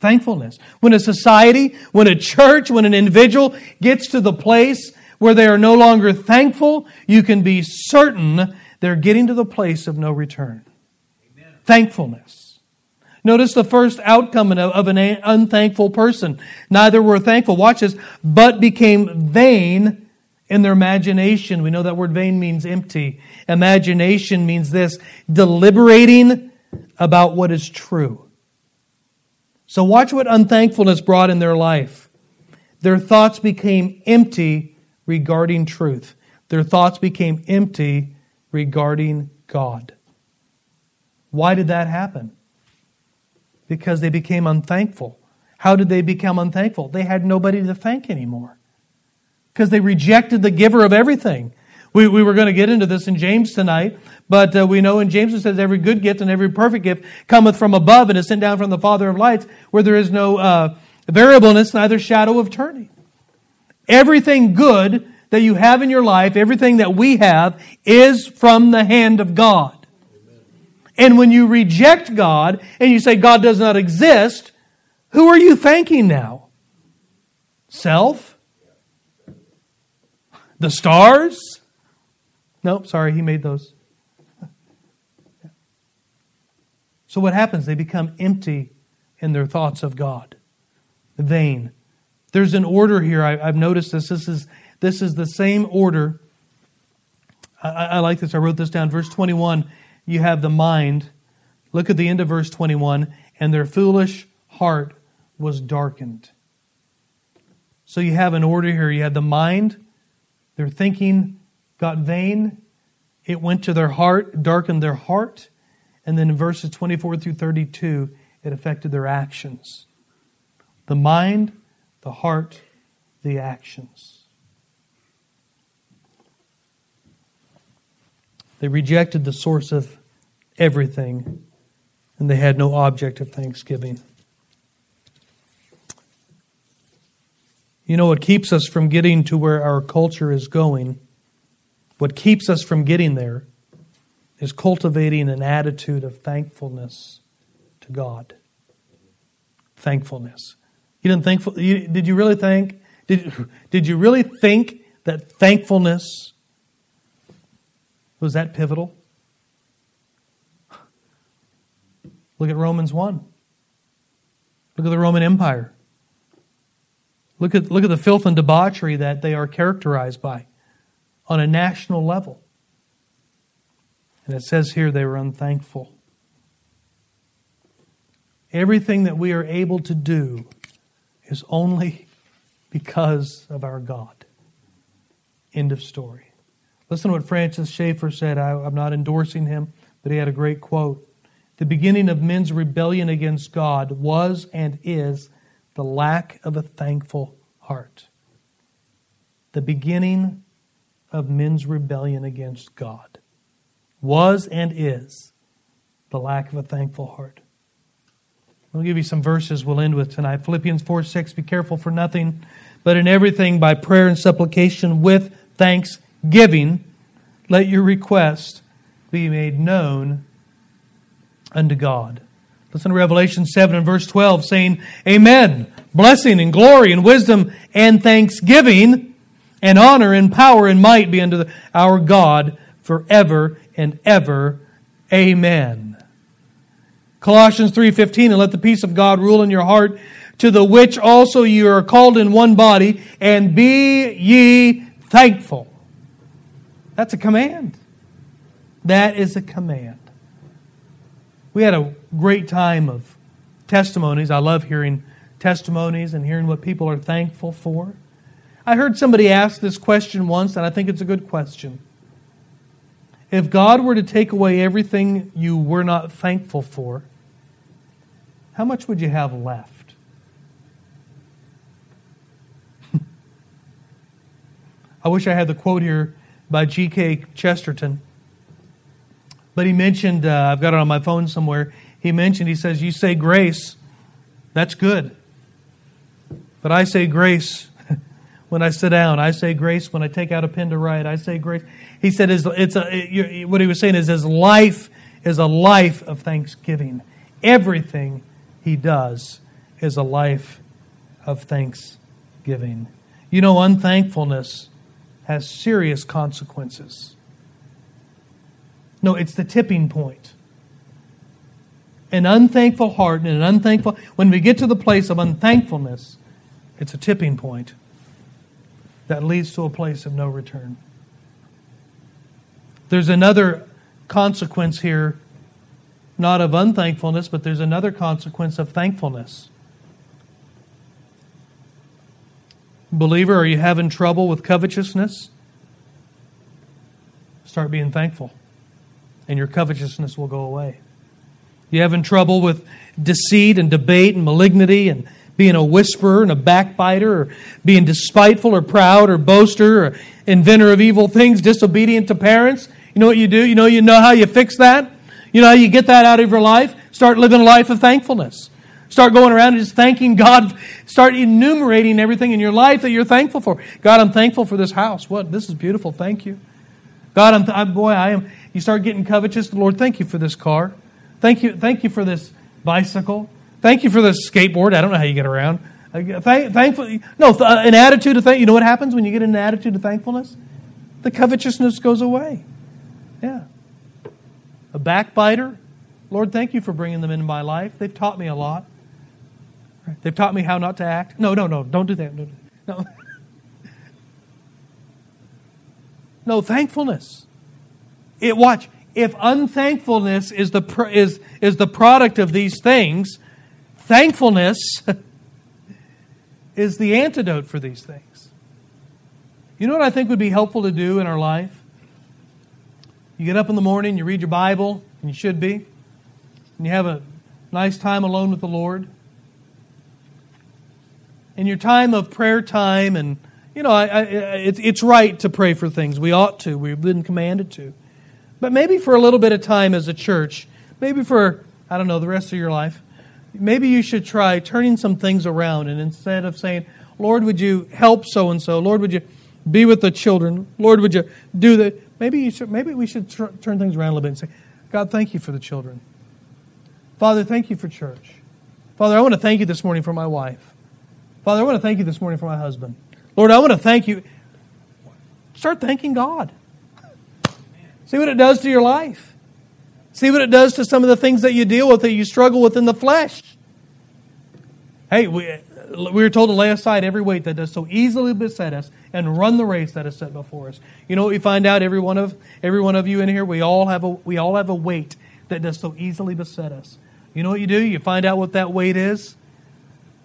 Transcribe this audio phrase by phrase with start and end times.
[0.00, 0.58] Thankfulness.
[0.80, 5.46] When a society, when a church, when an individual gets to the place where they
[5.46, 10.12] are no longer thankful, you can be certain they're getting to the place of no
[10.12, 10.64] return.
[11.32, 11.54] Amen.
[11.64, 12.60] Thankfulness.
[13.24, 16.38] Notice the first outcome of an unthankful person.
[16.70, 20.08] Neither were thankful, watch this, but became vain
[20.48, 21.62] in their imagination.
[21.62, 23.20] We know that word vain means empty.
[23.48, 24.98] Imagination means this
[25.30, 26.52] deliberating
[26.98, 28.27] about what is true.
[29.68, 32.08] So watch what unthankfulness brought in their life.
[32.80, 36.14] Their thoughts became empty regarding truth.
[36.48, 38.16] Their thoughts became empty
[38.50, 39.92] regarding God.
[41.30, 42.32] Why did that happen?
[43.68, 45.20] Because they became unthankful.
[45.58, 46.88] How did they become unthankful?
[46.88, 48.58] They had nobody to thank anymore.
[49.52, 51.52] Because they rejected the giver of everything.
[51.92, 53.98] We, we were going to get into this in James tonight,
[54.28, 57.04] but uh, we know in James it says, Every good gift and every perfect gift
[57.26, 60.10] cometh from above and is sent down from the Father of lights, where there is
[60.10, 60.76] no uh,
[61.08, 62.90] variableness, neither shadow of turning.
[63.88, 68.84] Everything good that you have in your life, everything that we have, is from the
[68.84, 69.86] hand of God.
[70.96, 74.52] And when you reject God and you say God does not exist,
[75.10, 76.48] who are you thanking now?
[77.68, 78.36] Self?
[80.58, 81.57] The stars?
[82.62, 83.74] Nope, sorry, he made those.
[87.06, 87.64] So what happens?
[87.64, 88.70] They become empty
[89.18, 90.36] in their thoughts of God,
[91.16, 91.72] vain.
[92.32, 93.24] There's an order here.
[93.24, 94.08] I, have noticed this.
[94.08, 94.46] This is
[94.80, 96.20] this is the same order.
[97.62, 98.34] I, I like this.
[98.34, 98.90] I wrote this down.
[98.90, 99.70] Verse 21.
[100.06, 101.10] You have the mind.
[101.72, 103.12] Look at the end of verse 21.
[103.40, 104.94] And their foolish heart
[105.38, 106.30] was darkened.
[107.84, 108.90] So you have an order here.
[108.90, 109.84] You have the mind.
[110.56, 111.40] Their thinking
[111.78, 112.62] got vain.
[113.24, 115.48] It went to their heart, darkened their heart.
[116.04, 118.10] And then in verses 24 through 32,
[118.42, 119.86] it affected their actions.
[120.86, 121.52] The mind,
[122.00, 122.60] the heart,
[123.22, 124.24] the actions.
[128.60, 129.98] They rejected the source of
[130.56, 131.44] everything,
[132.18, 134.00] and they had no object of thanksgiving.
[137.86, 140.98] You know what keeps us from getting to where our culture is going?
[141.98, 143.46] What keeps us from getting there
[144.38, 147.20] is cultivating an attitude of thankfulness
[147.80, 148.34] to God.
[149.76, 150.56] Thankfulness.
[151.02, 151.58] You didn't thankful.
[151.58, 152.80] You, did you really think?
[153.06, 153.32] Did
[153.70, 156.32] did you really think that thankfulness
[158.20, 158.94] was that pivotal?
[162.38, 163.24] Look at Romans one.
[164.76, 165.72] Look at the Roman Empire.
[167.38, 170.46] Look at look at the filth and debauchery that they are characterized by
[171.28, 172.42] on a national level.
[174.26, 175.92] And it says here they were unthankful.
[178.52, 180.46] Everything that we are able to do
[181.24, 182.08] is only
[182.70, 184.24] because of our God.
[185.52, 186.32] End of story.
[186.90, 188.38] Listen to what Francis Schaeffer said.
[188.38, 191.06] I, am not endorsing him, but he had a great quote.
[191.58, 195.28] The beginning of men's rebellion against God was and is
[195.74, 198.08] the lack of a thankful heart.
[199.52, 200.44] The beginning
[201.10, 203.18] of men's rebellion against God
[204.00, 205.32] was and is
[206.10, 207.40] the lack of a thankful heart.
[208.74, 210.44] I'll give you some verses we'll end with tonight.
[210.44, 212.44] Philippians 4 6, be careful for nothing,
[212.84, 216.84] but in everything by prayer and supplication with thanksgiving,
[217.48, 218.62] let your request
[219.10, 220.26] be made known
[221.52, 222.20] unto God.
[222.72, 225.72] Listen to Revelation 7 and verse 12 saying, Amen.
[225.94, 229.14] Blessing and glory and wisdom and thanksgiving
[229.60, 231.44] and honor and power and might be unto
[231.74, 234.60] our God forever and ever.
[235.12, 235.96] Amen.
[237.20, 239.98] Colossians 3:15 and let the peace of God rule in your heart
[240.38, 245.66] to the which also you are called in one body and be ye thankful.
[246.94, 247.76] That's a command.
[248.84, 249.98] That is a command.
[251.52, 253.16] We had a great time of
[253.66, 254.30] testimonies.
[254.30, 255.02] I love hearing
[255.38, 257.94] testimonies and hearing what people are thankful for.
[258.68, 261.78] I heard somebody ask this question once, and I think it's a good question.
[263.30, 267.02] If God were to take away everything you were not thankful for,
[268.52, 269.94] how much would you have left?
[275.02, 276.14] I wish I had the quote here
[276.50, 277.24] by G.K.
[277.34, 278.02] Chesterton.
[279.54, 281.72] But he mentioned, uh, I've got it on my phone somewhere.
[281.98, 283.76] He mentioned, he says, You say grace,
[284.52, 285.16] that's good.
[286.60, 287.67] But I say grace
[288.48, 289.18] when I sit down.
[289.18, 291.06] I say grace when I take out a pen to write.
[291.06, 291.62] I say grace.
[292.00, 294.90] He said, it's a, what he was saying is his life
[295.24, 297.02] is a life of thanksgiving.
[297.42, 298.22] Everything
[298.62, 299.40] he does
[299.80, 300.60] is a life
[301.26, 302.88] of thanksgiving.
[303.30, 304.70] You know, unthankfulness
[305.24, 307.16] has serious consequences.
[309.02, 310.32] No, it's the tipping point.
[312.10, 316.16] An unthankful heart and an unthankful, when we get to the place of unthankfulness,
[316.80, 317.74] it's a tipping point
[319.08, 320.76] that leads to a place of no return.
[322.88, 323.66] There's another
[324.06, 325.18] consequence here,
[326.16, 329.48] not of unthankfulness, but there's another consequence of thankfulness.
[332.90, 335.30] Believer, are you having trouble with covetousness?
[337.44, 338.32] Start being thankful,
[339.26, 340.80] and your covetousness will go away.
[341.70, 342.66] You having trouble with
[343.02, 345.06] deceit and debate and malignity and
[345.38, 347.28] being a whisperer and a backbiter or
[347.64, 352.68] being despiteful or proud or boaster or inventor of evil things, disobedient to parents?
[352.94, 353.42] You know what you do?
[353.42, 354.90] You know you know how you fix that?
[355.32, 356.74] You know how you get that out of your life?
[356.90, 358.50] Start living a life of thankfulness.
[358.88, 360.58] Start going around and just thanking God.
[360.86, 363.62] Start enumerating everything in your life that you're thankful for.
[363.82, 365.08] God, I'm thankful for this house.
[365.08, 365.30] What?
[365.30, 365.92] This is beautiful.
[365.92, 366.40] Thank you.
[367.14, 368.30] God, I'm, th- boy, I am.
[368.52, 369.52] You start getting covetous.
[369.52, 370.72] Lord, thank you for this car.
[371.20, 372.32] Thank you, thank you for this
[372.64, 373.28] bicycle.
[373.60, 374.74] Thank you for the skateboard.
[374.74, 375.58] I don't know how you get around.
[375.92, 378.40] Uh, thank, thankful, no, th- an attitude of thank.
[378.40, 380.36] You know what happens when you get an attitude of thankfulness?
[381.02, 382.44] The covetousness goes away.
[383.22, 383.44] Yeah.
[384.72, 385.56] A backbiter.
[386.10, 387.78] Lord, thank you for bringing them into my life.
[387.78, 388.64] They've taught me a lot.
[390.02, 391.18] They've taught me how not to act.
[391.18, 392.12] No, no, no, don't do that.
[392.14, 392.84] No.
[396.26, 397.26] No, thankfulness.
[398.20, 403.18] It watch if unthankfulness is the, is, is the product of these things,
[403.88, 404.82] thankfulness
[406.56, 408.28] is the antidote for these things.
[409.58, 411.62] You know what I think would be helpful to do in our life?
[413.16, 415.66] You get up in the morning, you read your Bible, and you should be,
[416.58, 417.00] and you have a
[417.50, 418.88] nice time alone with the Lord.
[421.36, 423.16] In your time of prayer time, and
[423.54, 425.98] you know, I, I, it's, it's right to pray for things.
[425.98, 426.58] We ought to.
[426.58, 427.72] We've been commanded to.
[428.38, 430.46] But maybe for a little bit of time as a church,
[430.78, 432.82] maybe for, I don't know, the rest of your life,
[433.40, 435.68] maybe you should try turning some things around.
[435.68, 436.66] And instead of saying,
[436.98, 438.58] Lord, would you help so and so?
[438.58, 439.02] Lord, would you
[439.50, 440.46] be with the children?
[440.58, 441.08] Lord, would you
[441.38, 442.00] do that?
[442.00, 444.28] Maybe, you should, maybe we should tr- turn things around a little bit and say,
[444.70, 445.80] God, thank you for the children.
[446.98, 448.14] Father, thank you for church.
[448.76, 450.54] Father, I want to thank you this morning for my wife.
[451.24, 452.76] Father, I want to thank you this morning for my husband.
[453.16, 454.02] Lord, I want to thank you.
[455.34, 456.32] Start thanking God.
[457.86, 459.14] See what it does to your life.
[459.92, 462.04] See what it does to some of the things that you deal with that you
[462.04, 463.22] struggle with in the flesh.
[464.90, 465.28] Hey, we,
[465.92, 469.18] we are told to lay aside every weight that does so easily beset us and
[469.18, 470.60] run the race that is set before us.
[470.88, 471.62] You know what we find out?
[471.62, 474.36] Every one of every one of you in here, we all have a we all
[474.36, 474.96] have a weight
[475.28, 476.78] that does so easily beset us.
[477.12, 477.60] You know what you do?
[477.60, 479.16] You find out what that weight is,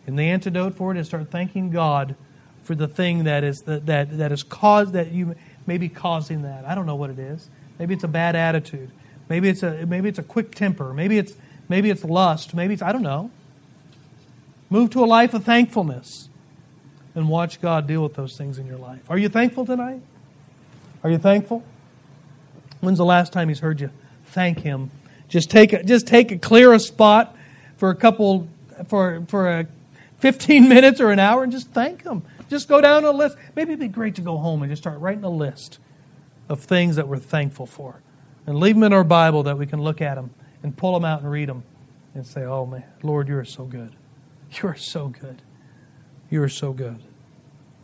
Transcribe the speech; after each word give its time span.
and 0.05 0.19
the 0.19 0.23
antidote 0.23 0.75
for 0.75 0.91
it 0.91 0.97
is 0.97 1.07
start 1.07 1.31
thanking 1.31 1.69
God 1.69 2.15
for 2.61 2.75
the 2.75 2.87
thing 2.87 3.23
that 3.23 3.45
is 3.45 3.61
that 3.61 3.85
that, 3.85 4.17
that 4.17 4.33
is 4.33 4.43
caused 4.43 4.91
that 4.93 5.13
you 5.13 5.35
may 5.65 5.77
be 5.77 5.87
causing 5.87 6.41
that. 6.41 6.65
I 6.65 6.75
don't 6.75 6.85
know 6.85 6.95
what 6.95 7.09
it 7.09 7.19
is. 7.19 7.49
Maybe 7.79 7.93
it's 7.93 8.03
a 8.03 8.09
bad 8.09 8.35
attitude. 8.35 8.91
Maybe 9.29 9.47
it's 9.47 9.63
a 9.63 9.85
maybe 9.85 10.09
it's 10.09 10.19
a 10.19 10.23
quick 10.23 10.53
temper. 10.53 10.93
Maybe 10.93 11.17
it's 11.17 11.35
maybe 11.69 11.89
it's 11.89 12.03
lust. 12.03 12.53
Maybe 12.53 12.73
it's 12.73 12.83
I 12.83 12.91
don't 12.91 13.01
know. 13.01 13.31
Move 14.73 14.89
to 14.89 15.03
a 15.03 15.05
life 15.05 15.35
of 15.35 15.43
thankfulness 15.43 16.29
and 17.13 17.29
watch 17.29 17.61
God 17.61 17.85
deal 17.85 18.01
with 18.01 18.15
those 18.15 18.35
things 18.35 18.57
in 18.57 18.65
your 18.65 18.79
life. 18.79 19.01
Are 19.07 19.19
you 19.19 19.29
thankful 19.29 19.67
tonight? 19.67 20.01
Are 21.03 21.11
you 21.11 21.19
thankful? 21.19 21.63
When's 22.81 22.97
the 22.97 23.05
last 23.05 23.31
time 23.31 23.49
He's 23.49 23.59
heard 23.59 23.79
you 23.79 23.91
thank 24.25 24.61
Him? 24.61 24.89
Just 25.29 25.51
take 25.51 25.73
a, 25.73 25.83
just 25.83 26.07
take 26.07 26.31
a 26.31 26.39
clear 26.39 26.73
a 26.73 26.79
spot 26.79 27.37
for 27.77 27.91
a 27.91 27.95
couple 27.95 28.47
for 28.87 29.23
for 29.27 29.47
a 29.47 29.67
15 30.17 30.67
minutes 30.69 30.99
or 30.99 31.11
an 31.11 31.19
hour 31.19 31.43
and 31.43 31.51
just 31.51 31.67
thank 31.67 32.01
Him. 32.01 32.23
Just 32.49 32.67
go 32.67 32.81
down 32.81 33.05
a 33.05 33.11
list. 33.11 33.37
Maybe 33.55 33.73
it'd 33.73 33.79
be 33.79 33.87
great 33.87 34.15
to 34.15 34.21
go 34.21 34.39
home 34.39 34.63
and 34.63 34.71
just 34.71 34.81
start 34.81 34.99
writing 34.99 35.23
a 35.23 35.29
list 35.29 35.77
of 36.49 36.61
things 36.61 36.95
that 36.95 37.07
we're 37.07 37.19
thankful 37.19 37.67
for. 37.67 38.01
And 38.47 38.57
leave 38.57 38.73
them 38.73 38.81
in 38.85 38.91
our 38.91 39.03
Bible 39.03 39.43
that 39.43 39.55
we 39.55 39.67
can 39.67 39.83
look 39.83 40.01
at 40.01 40.15
them 40.15 40.31
and 40.63 40.75
pull 40.75 40.95
them 40.95 41.05
out 41.05 41.21
and 41.21 41.29
read 41.29 41.47
them 41.47 41.61
and 42.15 42.25
say, 42.25 42.41
Oh, 42.41 42.65
man, 42.65 42.85
Lord, 43.03 43.27
you 43.27 43.37
are 43.37 43.45
so 43.45 43.65
good. 43.65 43.95
You 44.61 44.69
are 44.69 44.75
so 44.75 45.07
good. 45.07 45.41
You 46.29 46.43
are 46.43 46.49
so 46.49 46.73
good. 46.73 46.99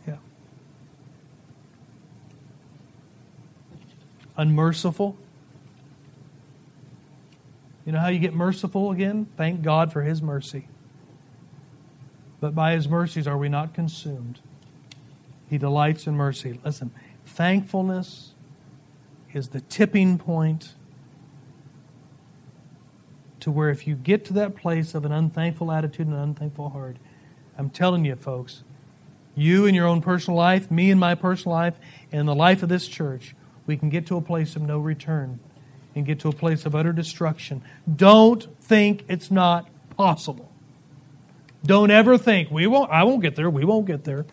Yeah. 0.06 0.16
Unmerciful. 4.36 5.16
You 7.84 7.92
know 7.92 7.98
how 7.98 8.08
you 8.08 8.20
get 8.20 8.34
merciful 8.34 8.92
again? 8.92 9.26
Thank 9.36 9.62
God 9.62 9.92
for 9.92 10.02
His 10.02 10.22
mercy. 10.22 10.68
But 12.38 12.54
by 12.54 12.72
His 12.72 12.88
mercies 12.88 13.26
are 13.26 13.36
we 13.36 13.48
not 13.48 13.74
consumed. 13.74 14.40
He 15.48 15.58
delights 15.58 16.06
in 16.06 16.14
mercy. 16.14 16.60
Listen, 16.64 16.92
thankfulness 17.24 18.34
is 19.32 19.48
the 19.48 19.60
tipping 19.62 20.18
point 20.18 20.74
to 23.40 23.50
where 23.50 23.70
if 23.70 23.86
you 23.86 23.94
get 23.94 24.24
to 24.26 24.32
that 24.34 24.56
place 24.56 24.94
of 24.94 25.04
an 25.04 25.12
unthankful 25.12 25.72
attitude 25.72 26.06
and 26.06 26.16
an 26.16 26.22
unthankful 26.22 26.70
heart, 26.70 26.96
I'm 27.58 27.70
telling 27.70 28.04
you, 28.04 28.16
folks, 28.16 28.62
you 29.34 29.66
in 29.66 29.74
your 29.74 29.86
own 29.86 30.00
personal 30.00 30.36
life, 30.36 30.70
me 30.70 30.90
in 30.90 30.98
my 30.98 31.14
personal 31.14 31.56
life, 31.56 31.78
and 32.12 32.26
the 32.26 32.34
life 32.34 32.62
of 32.62 32.68
this 32.68 32.86
church, 32.86 33.34
we 33.66 33.76
can 33.76 33.88
get 33.88 34.06
to 34.06 34.16
a 34.16 34.20
place 34.20 34.56
of 34.56 34.62
no 34.62 34.78
return 34.78 35.40
and 35.94 36.06
get 36.06 36.20
to 36.20 36.28
a 36.28 36.32
place 36.32 36.66
of 36.66 36.74
utter 36.74 36.92
destruction. 36.92 37.62
Don't 37.94 38.46
think 38.62 39.04
it's 39.08 39.30
not 39.30 39.68
possible. 39.96 40.50
Don't 41.64 41.90
ever 41.90 42.16
think 42.16 42.50
we 42.50 42.66
won't. 42.66 42.90
I 42.90 43.04
won't 43.04 43.22
get 43.22 43.36
there. 43.36 43.50
We 43.50 43.64
won't 43.64 43.86
get 43.86 44.04
there. 44.04 44.26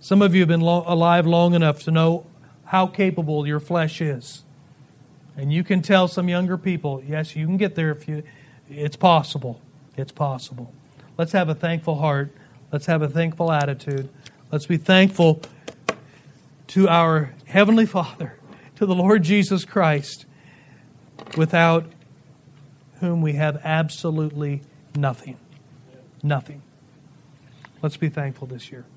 Some 0.00 0.22
of 0.22 0.34
you 0.34 0.42
have 0.42 0.48
been 0.48 0.60
lo- 0.60 0.84
alive 0.86 1.26
long 1.26 1.54
enough 1.54 1.82
to 1.84 1.90
know 1.90 2.26
how 2.66 2.86
capable 2.86 3.46
your 3.46 3.58
flesh 3.58 4.00
is, 4.00 4.44
and 5.38 5.52
you 5.52 5.62
can 5.62 5.82
tell 5.82 6.08
some 6.08 6.28
younger 6.28 6.58
people, 6.58 7.00
yes, 7.06 7.36
you 7.36 7.46
can 7.46 7.56
get 7.56 7.76
there 7.76 7.92
if 7.92 8.08
you. 8.08 8.24
It's 8.68 8.96
possible. 8.96 9.62
It's 9.96 10.12
possible. 10.12 10.74
Let's 11.16 11.32
have 11.32 11.48
a 11.48 11.54
thankful 11.54 11.94
heart. 11.94 12.34
Let's 12.72 12.86
have 12.86 13.02
a 13.02 13.08
thankful 13.08 13.50
attitude. 13.50 14.08
Let's 14.50 14.66
be 14.66 14.76
thankful 14.76 15.40
to 16.68 16.88
our 16.88 17.32
Heavenly 17.46 17.86
Father, 17.86 18.34
to 18.76 18.84
the 18.84 18.94
Lord 18.94 19.22
Jesus 19.22 19.64
Christ, 19.64 20.26
without 21.36 21.86
whom 23.00 23.22
we 23.22 23.34
have 23.34 23.60
absolutely 23.64 24.62
nothing. 24.96 25.36
Nothing. 26.22 26.62
Let's 27.80 27.96
be 27.96 28.08
thankful 28.08 28.48
this 28.48 28.72
year. 28.72 28.84